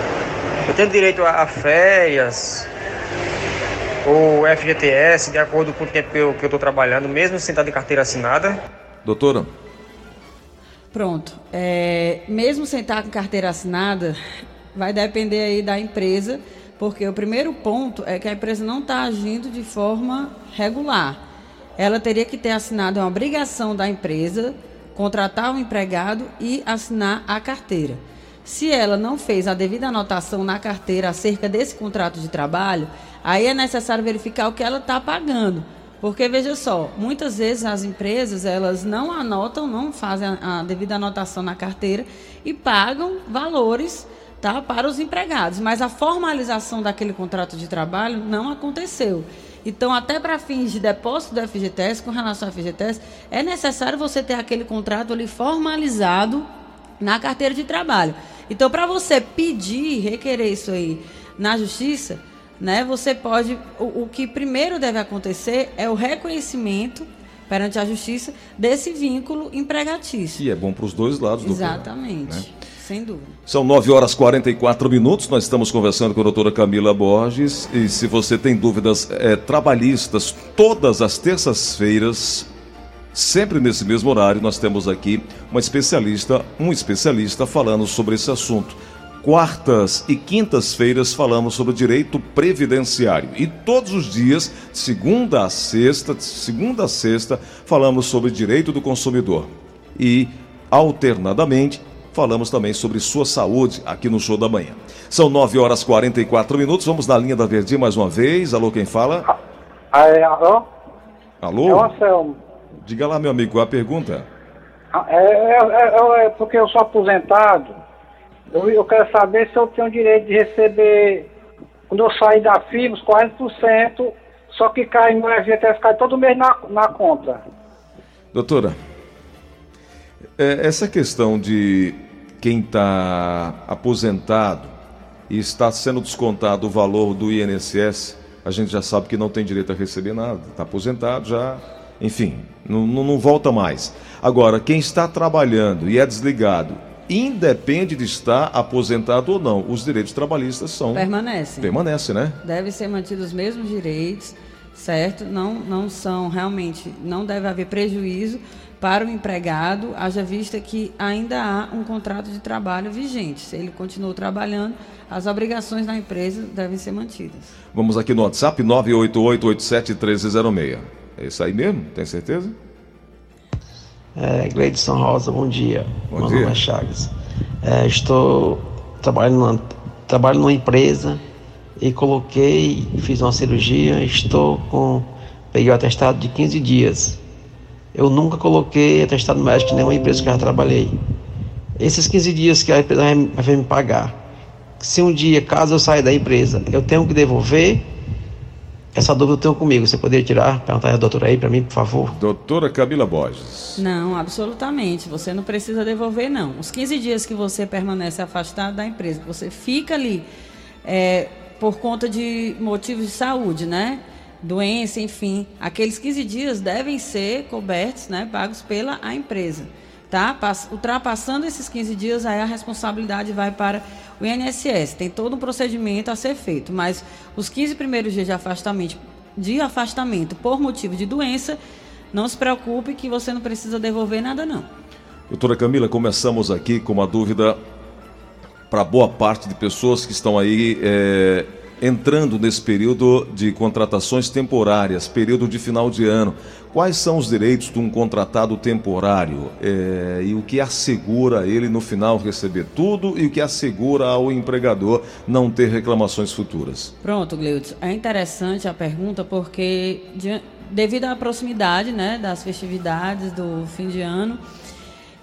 eu 0.67 0.75
tenho 0.75 0.89
direito 0.89 1.25
a, 1.25 1.43
a 1.43 1.47
férias, 1.47 2.67
ou 4.07 4.47
FGTS, 4.47 5.31
de 5.31 5.39
acordo 5.39 5.73
com 5.73 5.85
o 5.85 5.87
tempo 5.87 6.11
que 6.11 6.19
eu 6.19 6.33
estou 6.33 6.59
trabalhando, 6.59 7.09
mesmo 7.09 7.39
sem 7.39 7.53
estar 7.53 7.63
de 7.63 7.73
carteira 7.73 8.03
assinada. 8.03 8.63
Doutora, 9.05 9.45
Pronto. 10.93 11.33
É, 11.51 12.21
mesmo 12.29 12.67
sem 12.67 12.81
estar 12.81 13.03
com 13.03 13.09
carteira 13.09 13.49
assinada, 13.49 14.15
vai 14.77 14.93
depender 14.93 15.41
aí 15.41 15.63
da 15.63 15.79
empresa, 15.81 16.39
porque 16.79 17.09
o 17.09 17.15
primeiro 17.15 17.53
ponto 17.55 18.05
é 18.07 18.19
que 18.19 18.29
a 18.29 18.33
empresa 18.33 18.63
não 18.63 18.81
está 18.81 19.03
agindo 19.03 19.51
de 19.51 19.63
forma 19.63 20.31
regular. 20.55 21.19
Ela 21.79 21.99
teria 21.99 22.27
que 22.27 22.37
ter 22.37 22.51
assinado, 22.51 22.99
é 22.99 23.03
uma 23.03 23.09
obrigação 23.09 23.75
da 23.75 23.89
empresa 23.89 24.55
contratar 24.95 25.51
o 25.51 25.55
um 25.55 25.59
empregado 25.59 26.27
e 26.39 26.63
assinar 26.67 27.25
a 27.27 27.41
carteira. 27.41 27.97
Se 28.45 28.71
ela 28.71 28.99
não 28.99 29.17
fez 29.17 29.49
a 29.49 29.55
devida 29.55 29.89
anotação 29.89 30.45
na 30.45 30.59
carteira 30.59 31.09
acerca 31.09 31.49
desse 31.49 31.75
contrato 31.75 32.21
de 32.21 32.29
trabalho, 32.29 32.87
aí 33.23 33.47
é 33.47 33.55
necessário 33.55 34.03
verificar 34.03 34.49
o 34.49 34.53
que 34.53 34.63
ela 34.63 34.79
está 34.79 35.01
pagando. 35.01 35.65
Porque 36.01 36.29
veja 36.29 36.57
só, 36.57 36.91
muitas 36.99 37.39
vezes 37.39 37.65
as 37.65 37.85
empresas 37.85 38.45
elas 38.45 38.83
não 38.83 39.13
anotam, 39.13 39.69
não 39.69 39.93
fazem 39.93 40.37
a, 40.43 40.65
devida 40.65 40.97
anotação 40.97 41.45
na 41.45 41.55
carteira 41.55 42.05
e 42.45 42.53
pagam 42.53 43.19
valores 43.29 44.05
tá, 44.41 44.61
para 44.61 44.89
os 44.89 44.99
empregados, 44.99 45.61
mas 45.61 45.81
a 45.81 45.89
formalização 45.89 46.83
daquele 46.83 47.13
contrato 47.13 47.57
de 47.57 47.69
trabalho 47.69 48.19
não 48.19 48.51
aconteceu. 48.51 49.25
Então, 49.65 49.93
até 49.93 50.19
para 50.19 50.41
fins 50.41 50.73
de 50.73 50.81
depósito 50.81 51.37
do 51.37 51.49
FGTS, 51.49 52.03
com 52.03 52.11
relação 52.11 52.49
ao 52.49 52.53
FGTS, 52.53 53.01
é 53.31 53.45
necessário 53.45 53.97
você 53.97 54.25
ter 54.25 54.35
aquele 54.35 54.65
contrato 54.65 55.13
ali 55.13 55.29
formalizado 55.29 56.45
na 57.01 57.21
carteira 57.21 57.55
de 57.55 57.63
trabalho. 57.63 58.13
Então, 58.51 58.69
para 58.69 58.87
você 58.87 59.21
pedir, 59.21 60.01
requerer 60.01 60.53
isso 60.53 60.73
aí 60.73 61.01
na 61.39 61.57
justiça, 61.57 62.19
né, 62.63 62.85
você 62.85 63.13
pode. 63.13 63.59
O, 63.79 64.03
o 64.03 64.09
que 64.11 64.25
primeiro 64.25 64.79
deve 64.79 64.97
acontecer 64.97 65.71
é 65.77 65.91
o 65.91 65.95
reconhecimento 65.95 67.05
perante 67.49 67.77
a 67.77 67.85
justiça 67.85 68.33
desse 68.57 68.93
vínculo 68.93 69.51
empregatício. 69.53 70.43
E 70.43 70.49
é 70.49 70.55
bom 70.55 70.73
para 70.73 70.85
os 70.85 70.93
dois 70.93 71.19
lados 71.19 71.45
do 71.45 71.51
Exatamente. 71.51 72.37
Né? 72.37 72.45
Sem 72.87 73.03
dúvida. 73.05 73.27
São 73.45 73.65
9 73.65 73.91
horas 73.91 74.13
e 74.13 74.17
44 74.17 74.89
minutos. 74.89 75.29
Nós 75.29 75.43
estamos 75.43 75.73
conversando 75.73 76.15
com 76.15 76.21
a 76.21 76.25
doutora 76.25 76.53
Camila 76.53 76.95
Borges. 76.95 77.69
E 77.73 77.89
se 77.89 78.07
você 78.07 78.39
tem 78.39 78.57
dúvidas 78.57 79.09
é, 79.11 79.35
trabalhistas, 79.35 80.35
todas 80.57 81.03
as 81.03 81.19
terças-feiras, 81.19 82.47
sempre 83.13 83.61
nesse 83.61 83.85
mesmo 83.85 84.09
horário, 84.11 84.41
nós 84.41 84.59
temos 84.59 84.87
aqui 84.89 85.23
uma 85.51 85.61
especialista, 85.61 86.45
um 86.59 86.73
especialista 86.73 87.45
falando 87.45 87.87
sobre 87.87 88.15
esse 88.15 88.31
assunto. 88.31 88.77
Quartas 89.23 90.05
e 90.09 90.17
quintas-feiras 90.17 91.15
falamos 91.15 91.55
sobre 91.55 91.73
o 91.73 91.77
direito 91.77 92.19
previdenciário. 92.19 93.29
E 93.37 93.47
todos 93.47 93.93
os 93.93 94.13
dias, 94.13 94.53
segunda 94.73 95.45
a 95.45 95.51
sexta, 95.51 96.19
segunda 96.19 96.85
a 96.85 96.89
sexta, 96.89 97.37
falamos 97.65 98.07
sobre 98.07 98.33
direito 98.33 98.73
do 98.73 98.83
consumidor. 98.83 99.47
E 99.97 100.29
alternadamente 100.69 101.81
falamos 102.13 102.51
também 102.51 102.73
sobre 102.73 102.99
sua 102.99 103.25
saúde 103.25 103.81
aqui 103.87 104.09
no 104.09 104.19
Show 104.19 104.37
da 104.37 104.49
Manhã. 104.49 104.73
São 105.09 105.31
9 105.31 105.57
horas 105.57 105.83
e 105.83 105.87
44 105.87 106.59
minutos, 106.59 106.85
vamos 106.85 107.07
na 107.07 107.17
linha 107.17 107.37
da 107.37 107.47
Verdi 107.47 107.79
mais 107.79 107.97
uma 107.97 108.09
vez. 108.09 108.53
Alô, 108.53 108.73
quem 108.73 108.85
fala? 108.85 109.39
Ah, 109.93 110.09
é, 110.09 110.25
alô? 110.25 110.65
Alô? 111.41 111.69
É 111.69 111.75
o 111.75 111.85
Anselmo. 111.85 112.37
Diga 112.85 113.07
lá, 113.07 113.21
meu 113.21 113.31
amigo, 113.31 113.53
qual 113.53 113.63
a 113.63 113.69
pergunta? 113.69 114.25
Ah, 114.93 115.07
É, 115.09 115.17
é, 115.17 116.23
é, 116.23 116.27
é 116.27 116.29
porque 116.31 116.59
eu 116.59 116.67
sou 116.69 116.81
aposentado. 116.81 117.82
Eu, 118.53 118.71
eu 118.71 118.85
quero 118.85 119.11
saber 119.11 119.49
se 119.51 119.57
eu 119.57 119.67
tenho 119.69 119.91
direito 119.91 120.27
de 120.27 120.35
receber, 120.35 121.31
quando 121.89 122.05
eu 122.05 122.11
sair 122.13 122.41
da 122.41 122.59
os 122.59 123.05
40%, 123.05 124.13
só 124.51 124.69
que 124.71 124.87
cai 124.87 125.15
no 125.15 125.29
FGTS, 125.29 125.81
cai 125.81 125.95
todo 125.97 126.17
mês 126.17 126.37
na, 126.37 126.59
na 126.69 126.89
conta. 126.89 127.41
Doutora, 128.33 128.75
é, 130.39 130.67
essa 130.67 130.89
questão 130.89 131.39
de 131.39 131.95
quem 132.41 132.61
está 132.61 133.55
aposentado 133.69 134.69
e 135.29 135.39
está 135.39 135.71
sendo 135.71 136.01
descontado 136.01 136.67
o 136.67 136.71
valor 136.71 137.15
do 137.15 137.31
INSS, 137.31 138.19
a 138.45 138.51
gente 138.51 138.71
já 138.71 138.83
sabe 138.83 139.09
que 139.09 139.17
não 139.17 139.29
tem 139.29 139.45
direito 139.45 139.73
a 139.73 139.75
receber 139.75 140.13
nada, 140.13 140.41
está 140.49 140.63
aposentado 140.63 141.29
já, 141.29 141.57
enfim, 142.01 142.41
não, 142.69 142.87
não, 142.87 143.05
não 143.05 143.19
volta 143.19 143.53
mais. 143.53 143.95
Agora, 144.21 144.59
quem 144.59 144.79
está 144.79 145.07
trabalhando 145.07 145.89
e 145.89 145.99
é 145.99 146.07
desligado, 146.07 146.75
independe 147.19 147.97
de 147.97 148.05
estar 148.05 148.45
aposentado 148.47 149.33
ou 149.33 149.39
não, 149.39 149.65
os 149.69 149.85
direitos 149.85 150.13
trabalhistas 150.13 150.71
são. 150.71 150.95
Permanecem. 150.95 151.61
Permanece, 151.61 152.13
né? 152.13 152.33
Deve 152.45 152.71
ser 152.71 152.89
mantidos 152.89 153.27
os 153.27 153.33
mesmos 153.33 153.69
direitos, 153.69 154.35
certo? 154.75 155.25
Não, 155.25 155.55
não 155.55 155.89
são 155.89 156.29
realmente, 156.29 156.93
não 157.05 157.25
deve 157.25 157.47
haver 157.47 157.67
prejuízo 157.67 158.41
para 158.81 159.07
o 159.07 159.09
empregado, 159.09 159.95
haja 159.97 160.25
vista 160.25 160.59
que 160.59 160.93
ainda 160.99 161.41
há 161.41 161.69
um 161.73 161.85
contrato 161.85 162.29
de 162.29 162.41
trabalho 162.41 162.91
vigente. 162.91 163.41
Se 163.41 163.55
ele 163.55 163.71
continuou 163.71 164.13
trabalhando, 164.13 164.75
as 165.09 165.27
obrigações 165.27 165.87
da 165.87 165.97
empresa 165.97 166.43
devem 166.53 166.77
ser 166.77 166.91
mantidas. 166.91 167.39
Vamos 167.73 167.97
aqui 167.97 168.13
no 168.13 168.23
WhatsApp 168.23 168.61
988871306. 168.61 170.79
É 171.17 171.27
isso 171.27 171.45
aí 171.45 171.53
mesmo? 171.53 171.85
Tem 171.95 172.05
certeza? 172.05 172.53
É, 174.17 174.49
Gleidson 174.49 174.97
Rosa, 174.97 175.33
bom 175.33 175.49
dia. 175.49 175.87
Bom 176.11 176.19
Meu 176.19 176.27
dia. 176.29 176.41
nome 176.41 176.53
é 176.53 176.55
Chagas. 176.55 177.11
É, 177.63 177.87
estou 177.87 178.61
trabalhando 179.01 179.39
numa, 179.39 179.61
trabalho 180.07 180.39
numa 180.39 180.53
empresa 180.53 181.19
e 181.81 181.93
coloquei, 181.93 182.87
fiz 182.99 183.21
uma 183.21 183.33
cirurgia, 183.33 184.03
estou 184.05 184.59
com. 184.71 185.03
Peguei 185.53 185.71
o 185.71 185.75
atestado 185.75 186.19
de 186.19 186.29
15 186.29 186.61
dias. 186.61 187.19
Eu 187.95 188.09
nunca 188.09 188.37
coloquei 188.37 189.03
atestado 189.03 189.43
médico 189.43 189.73
em 189.73 189.77
nenhuma 189.77 189.95
empresa 189.95 190.23
que 190.23 190.29
eu 190.29 190.33
já 190.33 190.39
trabalhei. 190.39 190.91
Esses 191.79 192.07
15 192.07 192.33
dias 192.33 192.63
que 192.63 192.73
a 192.73 192.79
empresa 192.79 193.03
vai, 193.03 193.57
me 193.57 193.65
pagar, 193.65 194.15
se 194.79 195.03
um 195.03 195.13
dia, 195.13 195.43
caso 195.43 195.75
eu 195.75 195.79
saia 195.79 196.03
da 196.03 196.13
empresa, 196.13 196.63
eu 196.73 196.81
tenho 196.81 197.07
que 197.07 197.13
devolver, 197.13 197.83
essa 198.95 199.15
dúvida 199.15 199.35
eu 199.35 199.41
tenho 199.41 199.55
comigo. 199.55 199.87
Você 199.87 199.97
poderia 199.97 200.25
tirar, 200.25 200.61
perguntar 200.61 200.93
a 200.93 200.97
doutora 200.97 201.27
aí 201.27 201.39
para 201.39 201.49
mim, 201.49 201.63
por 201.63 201.73
favor? 201.73 202.11
Doutora 202.15 202.69
Camila 202.69 203.07
Borges. 203.07 203.77
Não, 203.79 204.17
absolutamente. 204.17 205.09
Você 205.09 205.33
não 205.33 205.43
precisa 205.43 205.85
devolver, 205.85 206.29
não. 206.29 206.59
Os 206.59 206.71
15 206.71 206.99
dias 206.99 207.25
que 207.25 207.33
você 207.33 207.65
permanece 207.67 208.21
afastado 208.21 208.77
da 208.77 208.87
empresa, 208.87 209.21
que 209.21 209.27
você 209.27 209.51
fica 209.51 209.95
ali 209.95 210.23
é, 210.85 211.29
por 211.59 211.79
conta 211.79 212.09
de 212.09 212.55
motivos 212.61 213.07
de 213.07 213.13
saúde, 213.13 213.65
né? 213.65 214.01
Doença, 214.43 215.01
enfim. 215.01 215.47
Aqueles 215.59 215.99
15 215.99 216.25
dias 216.25 216.61
devem 216.61 216.99
ser 216.99 217.45
cobertos, 217.45 218.09
né? 218.09 218.29
Pagos 218.31 218.61
pela 218.61 218.99
a 219.01 219.15
empresa. 219.15 219.67
Tá? 220.13 220.35
Pass- 220.35 220.69
Ultrapassando 220.71 221.47
esses 221.47 221.71
15 221.71 221.97
dias, 221.97 222.27
aí 222.27 222.39
a 222.39 222.45
responsabilidade 222.45 223.33
vai 223.33 223.51
para 223.51 223.83
o 224.21 224.27
INSS. 224.27 224.93
Tem 224.93 225.09
todo 225.09 225.37
um 225.37 225.39
procedimento 225.39 226.11
a 226.11 226.15
ser 226.17 226.35
feito, 226.35 226.71
mas 226.71 227.03
os 227.35 227.49
15 227.49 227.75
primeiros 227.77 228.13
dias 228.13 228.27
de 228.27 228.33
afastamento, 228.33 228.99
de 229.39 229.59
afastamento 229.59 230.35
por 230.35 230.61
motivo 230.61 230.95
de 230.95 231.07
doença, 231.07 231.59
não 232.13 232.29
se 232.29 232.37
preocupe 232.37 232.93
que 232.93 233.09
você 233.09 233.33
não 233.33 233.41
precisa 233.41 233.79
devolver 233.79 234.21
nada, 234.21 234.45
não. 234.45 234.63
Doutora 235.31 235.57
Camila, 235.57 235.89
começamos 235.89 236.51
aqui 236.51 236.79
com 236.79 236.93
uma 236.93 237.07
dúvida 237.07 237.57
para 238.69 238.85
boa 238.85 239.09
parte 239.09 239.49
de 239.49 239.55
pessoas 239.55 240.05
que 240.05 240.13
estão 240.13 240.39
aí 240.39 240.79
é, 240.83 241.47
entrando 241.83 242.39
nesse 242.39 242.61
período 242.63 243.27
de 243.35 243.51
contratações 243.51 244.31
temporárias, 244.31 245.09
período 245.09 245.49
de 245.49 245.59
final 245.59 245.91
de 245.91 246.05
ano. 246.07 246.33
Quais 246.73 246.97
são 246.97 247.19
os 247.19 247.29
direitos 247.29 247.71
de 247.71 247.79
um 247.79 247.91
contratado 247.91 248.57
temporário 248.57 249.51
É, 249.61 250.23
e 250.25 250.33
o 250.35 250.41
que 250.43 250.59
assegura 250.61 251.47
ele 251.47 251.69
no 251.69 251.81
final 251.81 252.17
receber 252.17 252.65
tudo 252.75 253.19
e 253.19 253.27
o 253.27 253.31
que 253.31 253.41
assegura 253.41 254.07
ao 254.07 254.31
empregador 254.33 255.03
não 255.29 255.51
ter 255.51 255.69
reclamações 255.69 256.33
futuras? 256.33 256.95
Pronto, 257.03 257.37
Gleudson. 257.37 257.75
É 257.81 257.93
interessante 257.93 258.67
a 258.69 258.73
pergunta 258.73 259.23
porque, 259.25 260.03
de- 260.15 260.41
devido 260.71 261.05
à 261.05 261.17
proximidade 261.17 261.91
né, 261.93 262.19
das 262.23 262.43
festividades 262.43 263.33
do 263.33 263.67
fim 263.77 263.89
de 263.89 264.01
ano, 264.01 264.39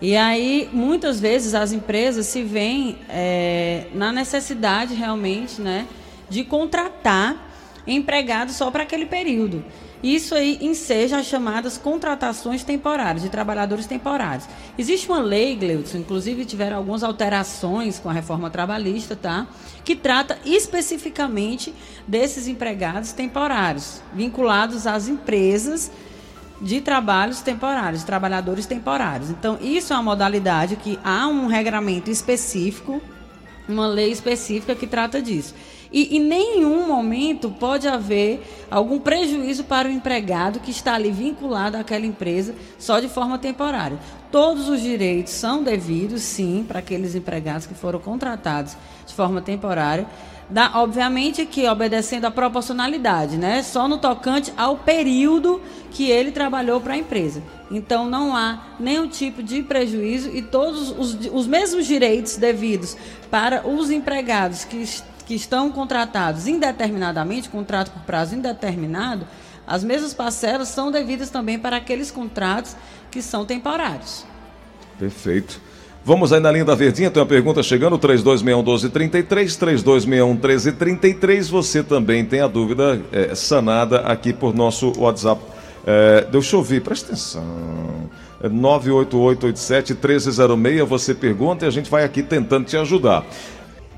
e 0.02 0.16
aí 0.16 0.70
muitas 0.72 1.20
vezes 1.20 1.56
as 1.56 1.72
empresas 1.72 2.26
se 2.28 2.44
veem 2.44 2.98
é, 3.10 3.86
na 3.94 4.12
necessidade 4.12 4.94
realmente 4.94 5.60
né, 5.62 5.88
de 6.30 6.44
contratar 6.44 7.50
empregados 7.88 8.56
só 8.56 8.70
para 8.70 8.84
aquele 8.84 9.06
período. 9.06 9.64
Isso 10.02 10.34
aí 10.34 10.58
enseja 10.62 11.18
as 11.18 11.26
chamadas 11.26 11.78
contratações 11.78 12.64
temporárias, 12.64 13.22
de 13.22 13.30
trabalhadores 13.30 13.86
temporários. 13.86 14.48
Existe 14.78 15.10
uma 15.10 15.20
lei, 15.20 15.56
Gleudson, 15.58 15.98
inclusive 15.98 16.46
tiveram 16.46 16.78
algumas 16.78 17.04
alterações 17.04 18.00
com 18.00 18.10
a 18.10 18.14
reforma 18.14 18.50
trabalhista, 18.50 19.14
tá? 19.14 19.46
Que 19.84 19.98
trata 19.98 20.40
especificamente 20.46 21.74
desses 22.08 22.48
empregados 22.48 23.12
temporários, 23.12 24.02
vinculados 24.14 24.88
às 24.88 25.10
empresas 25.10 25.92
de 26.62 26.80
trabalhos 26.80 27.42
temporários, 27.42 28.02
de 28.02 28.06
trabalhadores 28.06 28.66
temporários. 28.66 29.30
Então, 29.30 29.58
isso 29.62 29.92
é 29.92 29.96
uma 29.98 30.04
modalidade 30.04 30.78
que 30.78 30.98
há 31.04 31.28
um 31.28 31.48
regramento 31.48 32.10
específico, 32.10 33.02
uma 33.68 33.88
lei 33.88 34.12
específica 34.12 34.76
que 34.76 34.88
trata 34.88 35.22
disso. 35.22 35.54
E 35.92 36.18
em 36.18 36.20
nenhum 36.20 36.88
momento 36.88 37.50
pode 37.50 37.88
haver 37.88 38.42
algum 38.70 39.00
prejuízo 39.00 39.64
para 39.64 39.88
o 39.88 39.92
empregado 39.92 40.60
que 40.60 40.70
está 40.70 40.94
ali 40.94 41.12
vinculado 41.12 41.78
àquela 41.78 42.06
empresa 42.06 42.54
só 42.78 43.00
de 43.00 43.08
forma 43.08 43.40
temporária. 43.40 43.98
Todos 44.32 44.70
os 44.70 44.82
direitos 44.82 45.34
são 45.34 45.64
devidos, 45.64 46.22
sim, 46.22 46.64
para 46.68 46.80
aqueles 46.80 47.16
empregados 47.16 47.66
que 47.66 47.74
foram 47.74 48.00
contratados 48.00 48.78
de 49.06 49.14
forma 49.14 49.42
temporária. 49.42 50.06
Da, 50.48 50.72
obviamente 50.82 51.46
que 51.46 51.68
obedecendo 51.68 52.26
à 52.26 52.32
proporcionalidade, 52.32 53.38
né? 53.38 53.62
Só 53.62 53.88
no 53.88 54.00
tocante 54.00 54.52
ao 54.58 54.78
período 54.78 55.62
que 55.92 56.10
ele 56.10 56.32
trabalhou 56.32 56.82
para 56.82 56.94
a 56.94 56.98
empresa. 56.98 57.44
Então 57.70 58.10
não 58.10 58.36
há 58.36 58.64
nenhum 58.80 59.08
tipo 59.08 59.44
de 59.44 59.62
prejuízo 59.62 60.36
e 60.36 60.42
todos 60.42 60.90
os, 60.90 61.30
os 61.32 61.46
mesmos 61.46 61.86
direitos 61.86 62.36
devidos 62.36 62.98
para 63.30 63.68
os 63.68 63.92
empregados 63.92 64.66
que, 64.66 64.84
que 65.30 65.36
estão 65.36 65.72
contratados 65.72 66.48
indeterminadamente, 66.48 67.50
contrato 67.50 67.92
por 67.92 68.02
prazo 68.02 68.34
indeterminado, 68.34 69.28
as 69.68 69.84
mesmas 69.84 70.12
parcelas 70.12 70.70
são 70.70 70.90
devidas 70.90 71.30
também 71.30 71.60
para 71.60 71.78
aqueles 71.78 72.10
contratos 72.10 72.76
que 73.12 73.22
são 73.22 73.46
temporários. 73.46 74.26
Perfeito. 74.98 75.62
Vamos 76.04 76.34
aí 76.34 76.40
na 76.40 76.52
linha 76.52 76.66
da 76.66 76.74
Verdinha, 76.74 77.12
tem 77.12 77.22
uma 77.22 77.30
pergunta 77.30 77.62
chegando, 77.62 78.00
3261-1233, 78.00 80.40
3261-1333. 80.80 81.44
Você 81.52 81.84
também 81.84 82.26
tem 82.26 82.42
a 82.42 82.48
dúvida 82.48 83.00
é, 83.12 83.36
sanada 83.36 84.00
aqui 84.00 84.34
por 84.34 84.56
nosso 84.56 84.94
WhatsApp. 84.98 85.40
É, 85.86 86.26
deixa 86.32 86.56
eu 86.56 86.60
ouvir, 86.60 86.82
presta 86.82 87.12
atenção. 87.12 88.10
98887-1306, 88.44 90.84
você 90.86 91.14
pergunta 91.14 91.66
e 91.66 91.68
a 91.68 91.72
gente 91.72 91.88
vai 91.88 92.04
aqui 92.04 92.24
tentando 92.24 92.66
te 92.66 92.76
ajudar. 92.78 93.24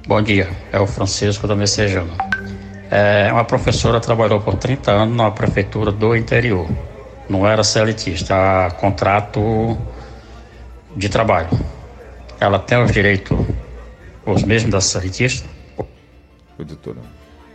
Bom 0.07 0.21
dia, 0.21 0.49
é 0.71 0.79
o 0.79 0.87
Francisco 0.87 1.47
da 1.47 1.55
Messejana. 1.55 2.11
É, 2.89 3.31
uma 3.31 3.45
professora 3.45 3.99
trabalhou 3.99 4.41
por 4.41 4.55
30 4.55 4.91
anos 4.91 5.15
na 5.15 5.29
prefeitura 5.29 5.91
do 5.91 6.15
interior. 6.15 6.67
Não 7.29 7.47
era 7.47 7.63
seletista, 7.63 8.33
era 8.33 8.71
contrato 8.71 9.77
de 10.95 11.07
trabalho. 11.07 11.49
Ela 12.39 12.57
tem 12.57 12.83
os 12.83 12.91
direitos 12.91 13.37
os 14.25 14.43
mesmos 14.43 14.71
da 14.71 14.81
seletista? 14.81 15.47
Doutora. 16.57 16.99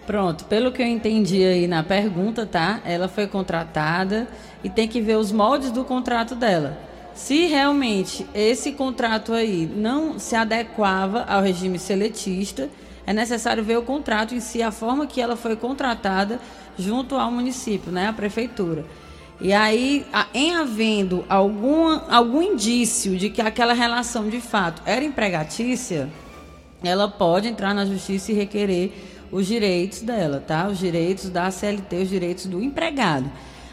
Pronto, 0.07 0.45
pelo 0.45 0.71
que 0.71 0.83
eu 0.83 0.87
entendi 0.87 1.45
aí 1.45 1.67
na 1.67 1.83
pergunta, 1.83 2.47
tá? 2.47 2.81
Ela 2.85 3.09
foi 3.09 3.27
contratada 3.27 4.29
e 4.63 4.71
tem 4.71 4.87
que 4.87 5.01
ver 5.01 5.17
os 5.17 5.33
moldes 5.33 5.71
do 5.73 5.85
contrato 5.85 6.35
dela. 6.35 6.79
Se 7.17 7.47
realmente 7.47 8.27
esse 8.35 8.73
contrato 8.73 9.33
aí 9.33 9.67
não 9.75 10.19
se 10.19 10.37
adequava 10.37 11.25
ao 11.27 11.43
regime 11.43 11.79
seletista, 11.79 12.69
é 13.07 13.13
necessário 13.13 13.65
ver 13.65 13.79
o 13.79 13.83
contrato 13.83 14.35
em 14.35 14.41
si, 14.41 14.63
a 14.63 14.71
forma 14.71 15.07
que 15.07 15.21
ela 15.21 15.35
foi 15.35 15.57
contratada 15.57 16.39
junto 16.79 17.17
ao 17.17 17.33
município, 17.33 17.91
né, 17.91 18.07
a 18.07 18.13
prefeitura. 18.13 18.85
E 19.41 19.53
aí, 19.53 20.05
em 20.35 20.55
havendo 20.55 21.25
algum, 21.27 21.99
algum 22.09 22.43
indício 22.43 23.17
de 23.17 23.31
que 23.31 23.41
aquela 23.41 23.73
relação 23.73 24.29
de 24.29 24.41
fato 24.41 24.83
era 24.85 25.03
empregatícia, 25.03 26.11
ela 26.85 27.09
pode 27.09 27.49
entrar 27.49 27.75
na 27.75 27.87
justiça 27.87 28.31
e 28.31 28.35
requerer 28.35 28.93
os 29.33 29.47
direitos 29.47 30.03
dela, 30.03 30.43
tá? 30.47 30.69
Os 30.69 30.79
direitos 30.79 31.31
da 31.31 31.51
CLT, 31.51 31.97
os 31.97 32.09
direitos 32.09 32.47
do 32.47 32.63
empregado. 32.63 33.31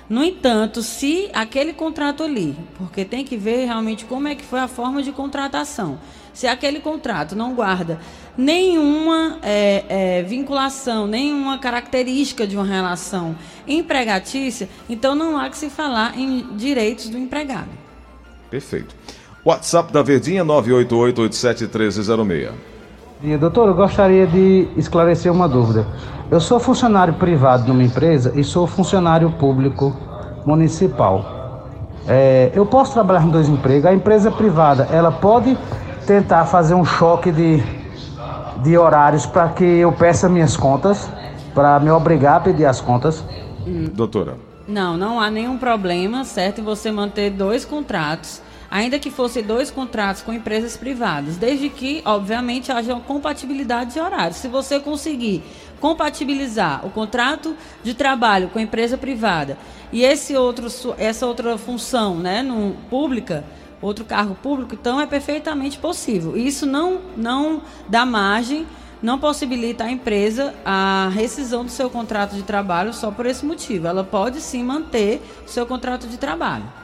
No 0.09 0.23
entanto, 0.23 0.81
se 0.81 1.29
aquele 1.33 1.73
contrato 1.73 2.23
ali, 2.23 2.55
porque 2.77 3.05
tem 3.05 3.23
que 3.23 3.37
ver 3.37 3.65
realmente 3.65 4.05
como 4.05 4.27
é 4.27 4.35
que 4.35 4.43
foi 4.43 4.59
a 4.59 4.67
forma 4.67 5.01
de 5.01 5.11
contratação. 5.11 5.99
Se 6.33 6.47
aquele 6.47 6.79
contrato 6.79 7.35
não 7.35 7.53
guarda 7.53 7.99
nenhuma 8.37 9.37
é, 9.41 9.85
é, 9.87 10.23
vinculação, 10.23 11.07
nenhuma 11.07 11.57
característica 11.59 12.45
de 12.45 12.55
uma 12.55 12.65
relação 12.65 13.35
empregatícia, 13.67 14.67
então 14.89 15.15
não 15.15 15.37
há 15.37 15.49
que 15.49 15.57
se 15.57 15.69
falar 15.69 16.17
em 16.17 16.55
direitos 16.57 17.07
do 17.09 17.17
empregado. 17.17 17.69
Perfeito. 18.49 18.95
WhatsApp 19.45 19.91
da 19.91 20.01
Verdinha 20.01 20.43
988871306. 23.23 23.37
Doutor, 23.39 23.67
eu 23.69 23.73
gostaria 23.73 24.27
de 24.27 24.67
esclarecer 24.75 25.31
uma 25.31 25.47
dúvida. 25.47 25.87
Eu 26.29 26.39
sou 26.39 26.59
funcionário 26.59 27.13
privado 27.13 27.63
de 27.63 27.71
uma 27.71 27.83
empresa 27.83 28.33
e 28.35 28.43
sou 28.43 28.67
funcionário 28.67 29.31
público 29.31 29.95
municipal. 30.45 31.67
É, 32.07 32.51
eu 32.53 32.65
posso 32.65 32.93
trabalhar 32.93 33.23
em 33.23 33.29
dois 33.29 33.47
empregos. 33.47 33.85
A 33.85 33.93
empresa 33.93 34.29
privada, 34.29 34.87
ela 34.91 35.11
pode 35.11 35.57
tentar 36.05 36.45
fazer 36.45 36.73
um 36.73 36.83
choque 36.83 37.31
de, 37.31 37.63
de 38.61 38.77
horários 38.77 39.25
para 39.25 39.49
que 39.49 39.63
eu 39.63 39.91
peça 39.93 40.27
minhas 40.27 40.57
contas, 40.57 41.09
para 41.55 41.79
me 41.79 41.89
obrigar 41.89 42.37
a 42.37 42.39
pedir 42.41 42.65
as 42.65 42.81
contas. 42.81 43.23
Doutora. 43.93 44.35
Não, 44.67 44.97
não 44.97 45.19
há 45.19 45.29
nenhum 45.29 45.57
problema, 45.57 46.23
certo, 46.25 46.59
em 46.61 46.63
você 46.63 46.91
manter 46.91 47.29
dois 47.29 47.63
contratos 47.63 48.41
ainda 48.73 48.97
que 48.97 49.11
fossem 49.11 49.43
dois 49.43 49.69
contratos 49.69 50.23
com 50.23 50.33
empresas 50.33 50.75
privadas, 50.75 51.37
desde 51.37 51.69
que, 51.69 52.01
obviamente, 52.03 52.71
haja 52.71 52.95
uma 52.95 53.03
compatibilidade 53.03 53.93
de 53.93 53.99
horários. 53.99 54.37
Se 54.37 54.47
você 54.47 54.79
conseguir 54.79 55.43
compatibilizar 55.79 56.83
o 56.83 56.89
contrato 56.89 57.55
de 57.83 57.93
trabalho 57.93 58.49
com 58.49 58.57
a 58.57 58.63
empresa 58.63 58.97
privada 58.97 59.59
e 59.91 60.03
esse 60.03 60.35
outro, 60.35 60.69
essa 60.97 61.27
outra 61.27 61.55
função 61.55 62.15
né, 62.15 62.41
no, 62.41 62.75
pública, 62.89 63.45
outro 63.79 64.03
cargo 64.05 64.33
público, 64.33 64.73
então 64.73 64.99
é 64.99 65.05
perfeitamente 65.05 65.77
possível. 65.77 66.35
Isso 66.35 66.65
não, 66.65 66.99
não 67.15 67.61
dá 67.87 68.07
margem, 68.07 68.65
não 69.03 69.19
possibilita 69.19 69.83
à 69.83 69.91
empresa 69.91 70.51
a 70.65 71.11
rescisão 71.13 71.63
do 71.63 71.69
seu 71.69 71.91
contrato 71.91 72.35
de 72.35 72.41
trabalho 72.41 72.91
só 72.91 73.11
por 73.11 73.27
esse 73.27 73.45
motivo. 73.45 73.85
Ela 73.85 74.03
pode 74.03 74.41
sim 74.41 74.63
manter 74.63 75.21
o 75.45 75.47
seu 75.47 75.67
contrato 75.67 76.07
de 76.07 76.17
trabalho. 76.17 76.82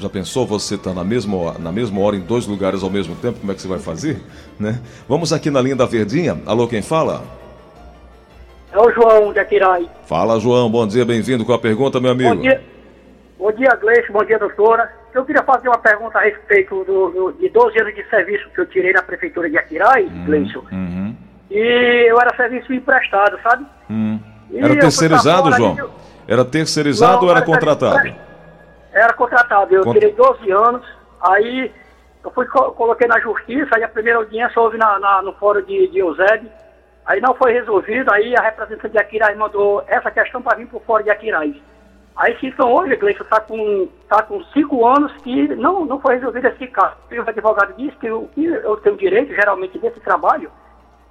Já 0.00 0.08
pensou 0.08 0.46
você 0.46 0.76
estar 0.76 0.90
tá 0.90 0.96
na 0.96 1.02
mesma, 1.02 1.56
na 1.58 1.72
mesma 1.72 2.00
hora 2.00 2.14
em 2.14 2.20
dois 2.20 2.46
lugares 2.46 2.84
ao 2.84 2.90
mesmo 2.90 3.16
tempo? 3.16 3.40
Como 3.40 3.50
é 3.50 3.54
que 3.54 3.60
você 3.60 3.66
vai 3.66 3.80
fazer? 3.80 4.20
Né? 4.58 4.80
Vamos 5.08 5.32
aqui 5.32 5.50
na 5.50 5.60
linha 5.60 5.74
da 5.74 5.86
Verdinha. 5.86 6.40
Alô, 6.46 6.68
quem 6.68 6.82
fala? 6.82 7.24
É 8.72 8.78
o 8.78 8.92
João 8.92 9.32
de 9.32 9.40
Aquirai. 9.40 9.88
Fala, 10.06 10.38
João. 10.38 10.70
Bom 10.70 10.86
dia, 10.86 11.04
bem-vindo 11.04 11.44
com 11.44 11.52
a 11.52 11.58
pergunta, 11.58 11.98
meu 11.98 12.12
amigo. 12.12 12.36
Bom 12.36 12.40
dia, 12.40 12.62
bom 13.36 13.52
dia 13.52 13.74
Gleice. 13.74 14.12
Bom 14.12 14.24
dia, 14.24 14.38
doutora. 14.38 14.88
Eu 15.12 15.24
queria 15.24 15.42
fazer 15.42 15.68
uma 15.68 15.78
pergunta 15.78 16.18
a 16.18 16.22
respeito 16.22 16.84
do, 16.84 17.10
do, 17.10 17.32
de 17.32 17.48
12 17.48 17.80
anos 17.80 17.94
de 17.94 18.04
serviço 18.08 18.48
que 18.54 18.60
eu 18.60 18.66
tirei 18.66 18.92
na 18.92 19.02
prefeitura 19.02 19.50
de 19.50 19.58
Aquirai, 19.58 20.04
Gleice. 20.26 20.56
Uhum. 20.58 21.16
E 21.50 22.06
eu 22.08 22.20
era 22.20 22.36
serviço 22.36 22.72
emprestado, 22.72 23.36
sabe? 23.42 23.66
Uhum. 23.90 24.20
Era 24.54 24.76
terceirizado, 24.76 25.50
João? 25.52 25.76
Era 26.28 26.44
terceirizado 26.44 27.16
Não, 27.16 27.24
ou 27.24 27.30
era, 27.30 27.38
era 27.38 27.46
contratado? 27.46 28.27
Era 28.92 29.12
contratado. 29.12 29.74
Eu 29.74 29.84
Cont... 29.84 29.94
tirei 29.94 30.12
12 30.12 30.50
anos, 30.50 30.86
aí 31.20 31.72
eu 32.24 32.30
fui 32.30 32.46
coloquei 32.46 33.06
na 33.06 33.20
justiça, 33.20 33.76
aí 33.76 33.82
a 33.82 33.88
primeira 33.88 34.18
audiência 34.18 34.60
houve 34.60 34.76
na, 34.76 34.98
na 34.98 35.22
no 35.22 35.32
fórum 35.34 35.62
de, 35.62 35.88
de 35.88 35.98
Eusébio, 35.98 36.50
aí 37.06 37.20
não 37.20 37.34
foi 37.34 37.52
resolvido, 37.52 38.12
aí 38.12 38.36
a 38.36 38.42
representante 38.42 38.92
de 38.92 38.98
Aquiraz 38.98 39.36
mandou 39.36 39.84
essa 39.86 40.10
questão 40.10 40.42
para 40.42 40.56
vir 40.56 40.66
para 40.66 40.76
o 40.78 40.80
fórum 40.80 41.04
de 41.04 41.10
Aquiraz. 41.10 41.54
Aí 42.18 42.36
então 42.42 42.72
hoje, 42.72 42.96
Gleice, 42.96 43.22
está 43.22 43.40
com, 43.40 43.88
tá 44.08 44.22
com 44.22 44.42
cinco 44.46 44.84
anos 44.84 45.12
que 45.22 45.54
não, 45.54 45.84
não 45.84 46.00
foi 46.00 46.16
resolvido 46.16 46.48
esse 46.48 46.66
caso. 46.66 46.96
E 47.10 47.18
o 47.18 47.22
advogado 47.22 47.74
disse 47.76 47.96
que 47.96 48.10
o 48.10 48.26
que 48.34 48.44
eu 48.44 48.76
tenho 48.78 48.96
direito, 48.96 49.32
geralmente, 49.32 49.78
desse 49.78 50.00
trabalho, 50.00 50.50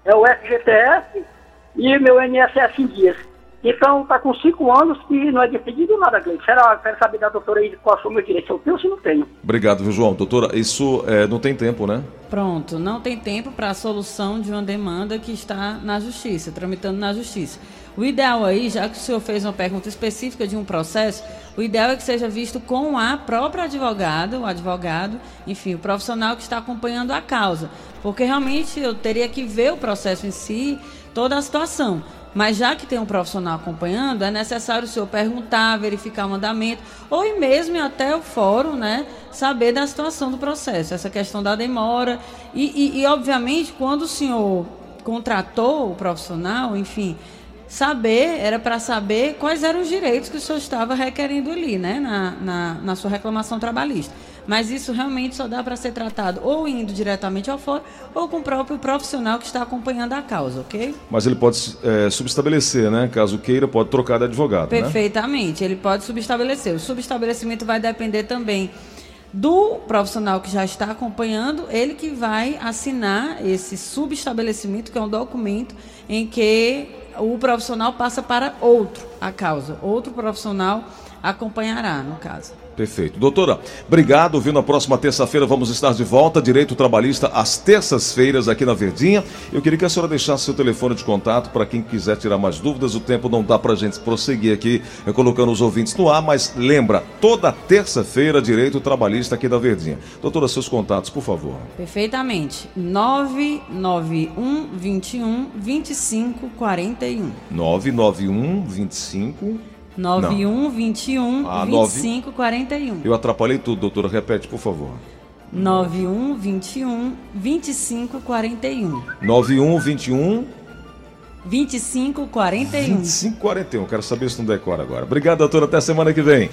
é 0.04 0.14
o 0.14 0.26
FGTS 0.26 1.24
e 1.78 1.98
meu 2.00 2.22
INSS 2.22 2.80
em 2.80 2.88
dias. 2.88 3.18
Então, 3.64 4.04
está 4.04 4.20
com 4.20 4.34
cinco 4.36 4.72
anos 4.72 4.98
que 5.08 5.32
não 5.32 5.42
é 5.42 5.48
decidido 5.48 5.98
nada, 5.98 6.20
Gleice. 6.20 6.44
Quero, 6.46 6.62
quero 6.80 7.00
saber 7.00 7.18
da 7.18 7.30
doutora 7.30 7.60
aí 7.60 7.76
qual 7.84 8.00
são 8.02 8.12
meus 8.12 8.26
direitos. 8.26 8.50
Eu 8.50 8.60
tenho 8.60 8.76
ou 8.76 8.82
se 8.82 8.88
não 8.88 8.98
tenho? 8.98 9.28
Obrigado, 9.44 9.84
viu, 9.84 9.92
João. 9.92 10.14
Doutora, 10.14 10.56
isso 10.56 11.04
é, 11.08 11.26
não 11.28 11.40
tem 11.40 11.56
tempo, 11.56 11.88
né? 11.88 12.04
Pronto, 12.30 12.78
não 12.78 13.02
tem 13.02 13.18
tempo 13.18 13.52
para 13.52 13.70
a 13.70 13.74
solução 13.74 14.40
de 14.40 14.52
uma 14.52 14.62
demanda 14.62 15.18
que 15.18 15.32
está 15.32 15.80
na 15.82 16.00
justiça, 16.00 16.52
tramitando 16.52 17.00
na 17.00 17.14
justiça. 17.14 17.60
O 17.98 18.06
ideal 18.06 18.46
aí, 18.46 18.70
já 18.70 18.88
que 18.88 18.96
o 18.96 19.00
senhor 19.00 19.20
fez 19.20 19.44
uma 19.44 19.54
pergunta 19.54 19.90
específica 19.90 20.46
de 20.46 20.56
um 20.56 20.64
processo, 20.64 21.24
o 21.58 21.64
ideal 21.64 21.90
é 21.90 21.96
que 21.96 22.04
seja 22.04 22.30
visto 22.30 22.60
com 22.60 22.96
a 22.96 23.18
própria 23.18 23.64
advogada, 23.64 24.38
o 24.38 24.46
advogado, 24.46 25.20
enfim, 25.48 25.74
o 25.74 25.80
profissional 25.80 26.36
que 26.36 26.44
está 26.44 26.60
acompanhando 26.60 27.12
a 27.12 27.22
causa. 27.22 27.72
Porque 28.04 28.24
realmente 28.24 28.80
eu 28.80 28.94
teria 28.94 29.28
que 29.28 29.44
ver 29.44 29.74
o 29.74 29.78
processo 29.78 30.28
em 30.28 30.32
si, 30.32 30.78
toda 31.12 31.36
a 31.36 31.42
situação. 31.42 32.04
Mas 32.34 32.58
já 32.58 32.76
que 32.76 32.86
tem 32.86 33.00
um 33.00 33.06
profissional 33.06 33.56
acompanhando, 33.56 34.24
é 34.24 34.30
necessário 34.30 34.84
o 34.84 34.88
senhor 34.88 35.08
perguntar, 35.08 35.78
verificar 35.78 36.28
o 36.28 36.34
andamento, 36.34 36.84
ou 37.10 37.40
mesmo 37.40 37.82
até 37.82 38.16
o 38.16 38.22
fórum, 38.22 38.76
né, 38.76 39.06
saber 39.32 39.72
da 39.72 39.88
situação 39.88 40.30
do 40.30 40.38
processo, 40.38 40.94
essa 40.94 41.10
questão 41.10 41.42
da 41.42 41.56
demora. 41.56 42.20
E, 42.54 42.98
e, 42.98 43.02
e 43.02 43.06
obviamente, 43.06 43.74
quando 43.74 44.04
o 44.04 44.08
senhor 44.08 44.66
contratou 45.04 45.92
o 45.92 45.96
profissional, 45.96 46.76
enfim, 46.76 47.18
saber, 47.68 48.40
era 48.40 48.60
para 48.60 48.80
saber 48.80 49.36
quais 49.40 49.64
eram 49.64 49.82
os 49.82 49.88
direitos 49.88 50.30
que 50.30 50.38
o 50.38 50.42
senhor 50.42 50.58
estava 50.58 50.94
requerendo 50.94 51.52
ali, 51.52 51.78
né, 51.78 52.00
na, 52.00 52.32
na, 52.32 52.74
na 52.76 52.96
sua 52.96 53.10
reclamação 53.10 53.60
trabalhista. 53.60 54.14
Mas 54.48 54.72
isso 54.72 54.92
realmente 54.92 55.36
só 55.36 55.48
dá 55.48 55.62
para 55.62 55.76
ser 55.76 55.92
tratado 55.92 56.42
ou 56.44 56.68
indo 56.68 56.94
diretamente 56.94 57.52
ao 57.52 57.58
fórum 57.58 57.84
ou 58.16 58.28
com 58.28 58.38
o 58.38 58.44
próprio 58.44 58.80
profissional 58.80 59.38
que 59.38 59.46
está 59.46 59.62
acompanhando 59.62 60.14
a 60.14 60.22
causa, 60.22 60.62
ok? 60.62 60.96
Mas 61.12 61.26
ele 61.26 61.36
pode 61.36 61.78
é, 61.84 62.10
subestabelecer, 62.10 62.90
né? 62.90 63.10
Caso 63.12 63.38
queira, 63.38 63.68
pode 63.68 63.90
trocar 63.90 64.18
de 64.18 64.26
advogado, 64.26 64.72
né? 64.72 64.82
Perfeitamente, 64.82 65.64
ele 65.64 65.76
pode 65.76 66.04
subestabelecer. 66.04 66.74
O 66.74 66.80
subestabelecimento 66.80 67.66
vai 67.66 67.80
depender 67.80 68.24
também 68.24 68.72
do 69.34 69.76
profissional 69.88 70.40
que 70.40 70.50
já 70.50 70.64
está 70.64 70.86
acompanhando, 70.86 71.66
ele 71.70 71.94
que 71.94 72.10
vai 72.10 72.58
assinar 72.62 73.46
esse 73.46 73.78
subestabelecimento, 73.78 74.92
que 74.92 74.98
é 74.98 75.02
um 75.02 75.10
documento 75.10 75.76
em 76.08 76.26
que 76.26 76.88
o 77.20 77.38
profissional 77.38 77.94
passa 77.94 78.24
para 78.24 78.56
outro 78.62 79.06
a 79.20 79.32
causa. 79.32 79.78
Outro 79.82 80.14
profissional 80.14 80.84
acompanhará, 81.22 82.02
no 82.04 82.16
caso. 82.16 82.54
Perfeito. 82.78 83.20
Doutora, 83.20 83.60
obrigado. 83.88 84.40
Vindo 84.40 84.54
na 84.54 84.64
próxima 84.64 85.00
terça-feira, 85.00 85.48
vamos 85.48 85.72
estar 85.72 85.96
de 85.96 86.04
volta. 86.04 86.40
Direito 86.40 86.76
Trabalhista, 86.76 87.28
às 87.34 87.58
terças-feiras, 87.58 88.48
aqui 88.48 88.64
na 88.64 88.76
Verdinha. 88.76 89.24
Eu 89.52 89.64
queria 89.64 89.80
que 89.80 89.84
a 89.86 89.90
senhora 89.90 90.08
deixasse 90.08 90.44
seu 90.44 90.54
telefone 90.54 90.94
de 90.94 91.04
contato 91.04 91.50
para 91.50 91.66
quem 91.66 91.82
quiser 91.82 92.18
tirar 92.18 92.38
mais 92.38 92.60
dúvidas. 92.60 92.94
O 92.94 93.00
tempo 93.00 93.28
não 93.30 93.44
dá 93.44 93.58
para 93.58 93.74
a 93.74 93.76
gente 93.76 94.00
prosseguir 94.00 94.54
aqui, 94.54 94.84
eh, 95.08 95.12
colocando 95.12 95.52
os 95.52 95.60
ouvintes 95.60 95.96
no 95.96 96.08
ar, 96.08 96.22
mas 96.22 96.54
lembra, 96.56 97.04
toda 97.20 97.52
terça-feira, 97.52 98.40
Direito 98.40 98.80
Trabalhista 98.80 99.34
aqui 99.34 99.50
da 99.50 99.58
Verdinha. 99.58 99.98
Doutora, 100.22 100.48
seus 100.48 100.70
contatos, 100.70 101.10
por 101.10 101.24
favor. 101.24 101.56
Perfeitamente. 101.76 102.70
991 102.76 104.70
21 104.78 105.50
25 105.56 106.52
41. 106.56 107.32
991 107.50 108.64
25 108.68 109.77
91 109.98 110.70
21 110.70 111.48
ah, 111.48 111.66
25 111.66 112.32
41. 112.32 113.02
Eu 113.04 113.14
atrapalhei 113.14 113.58
tudo, 113.58 113.82
doutora. 113.82 114.08
Repete, 114.08 114.48
por 114.48 114.60
favor. 114.60 114.92
91 115.52 116.36
21 116.36 117.14
25 117.34 118.22
41. 118.22 119.04
91 119.22 119.80
21 119.80 120.46
25 121.46 122.28
41. 122.28 122.98
25 122.98 123.40
41. 123.40 123.86
Quero 123.86 124.04
saber 124.04 124.30
se 124.30 124.38
não 124.40 124.46
decora 124.46 124.84
agora. 124.84 125.06
Obrigado, 125.06 125.40
doutora. 125.40 125.66
Até 125.66 125.82
semana 125.82 126.14
que 126.14 126.22
vem. 126.22 126.50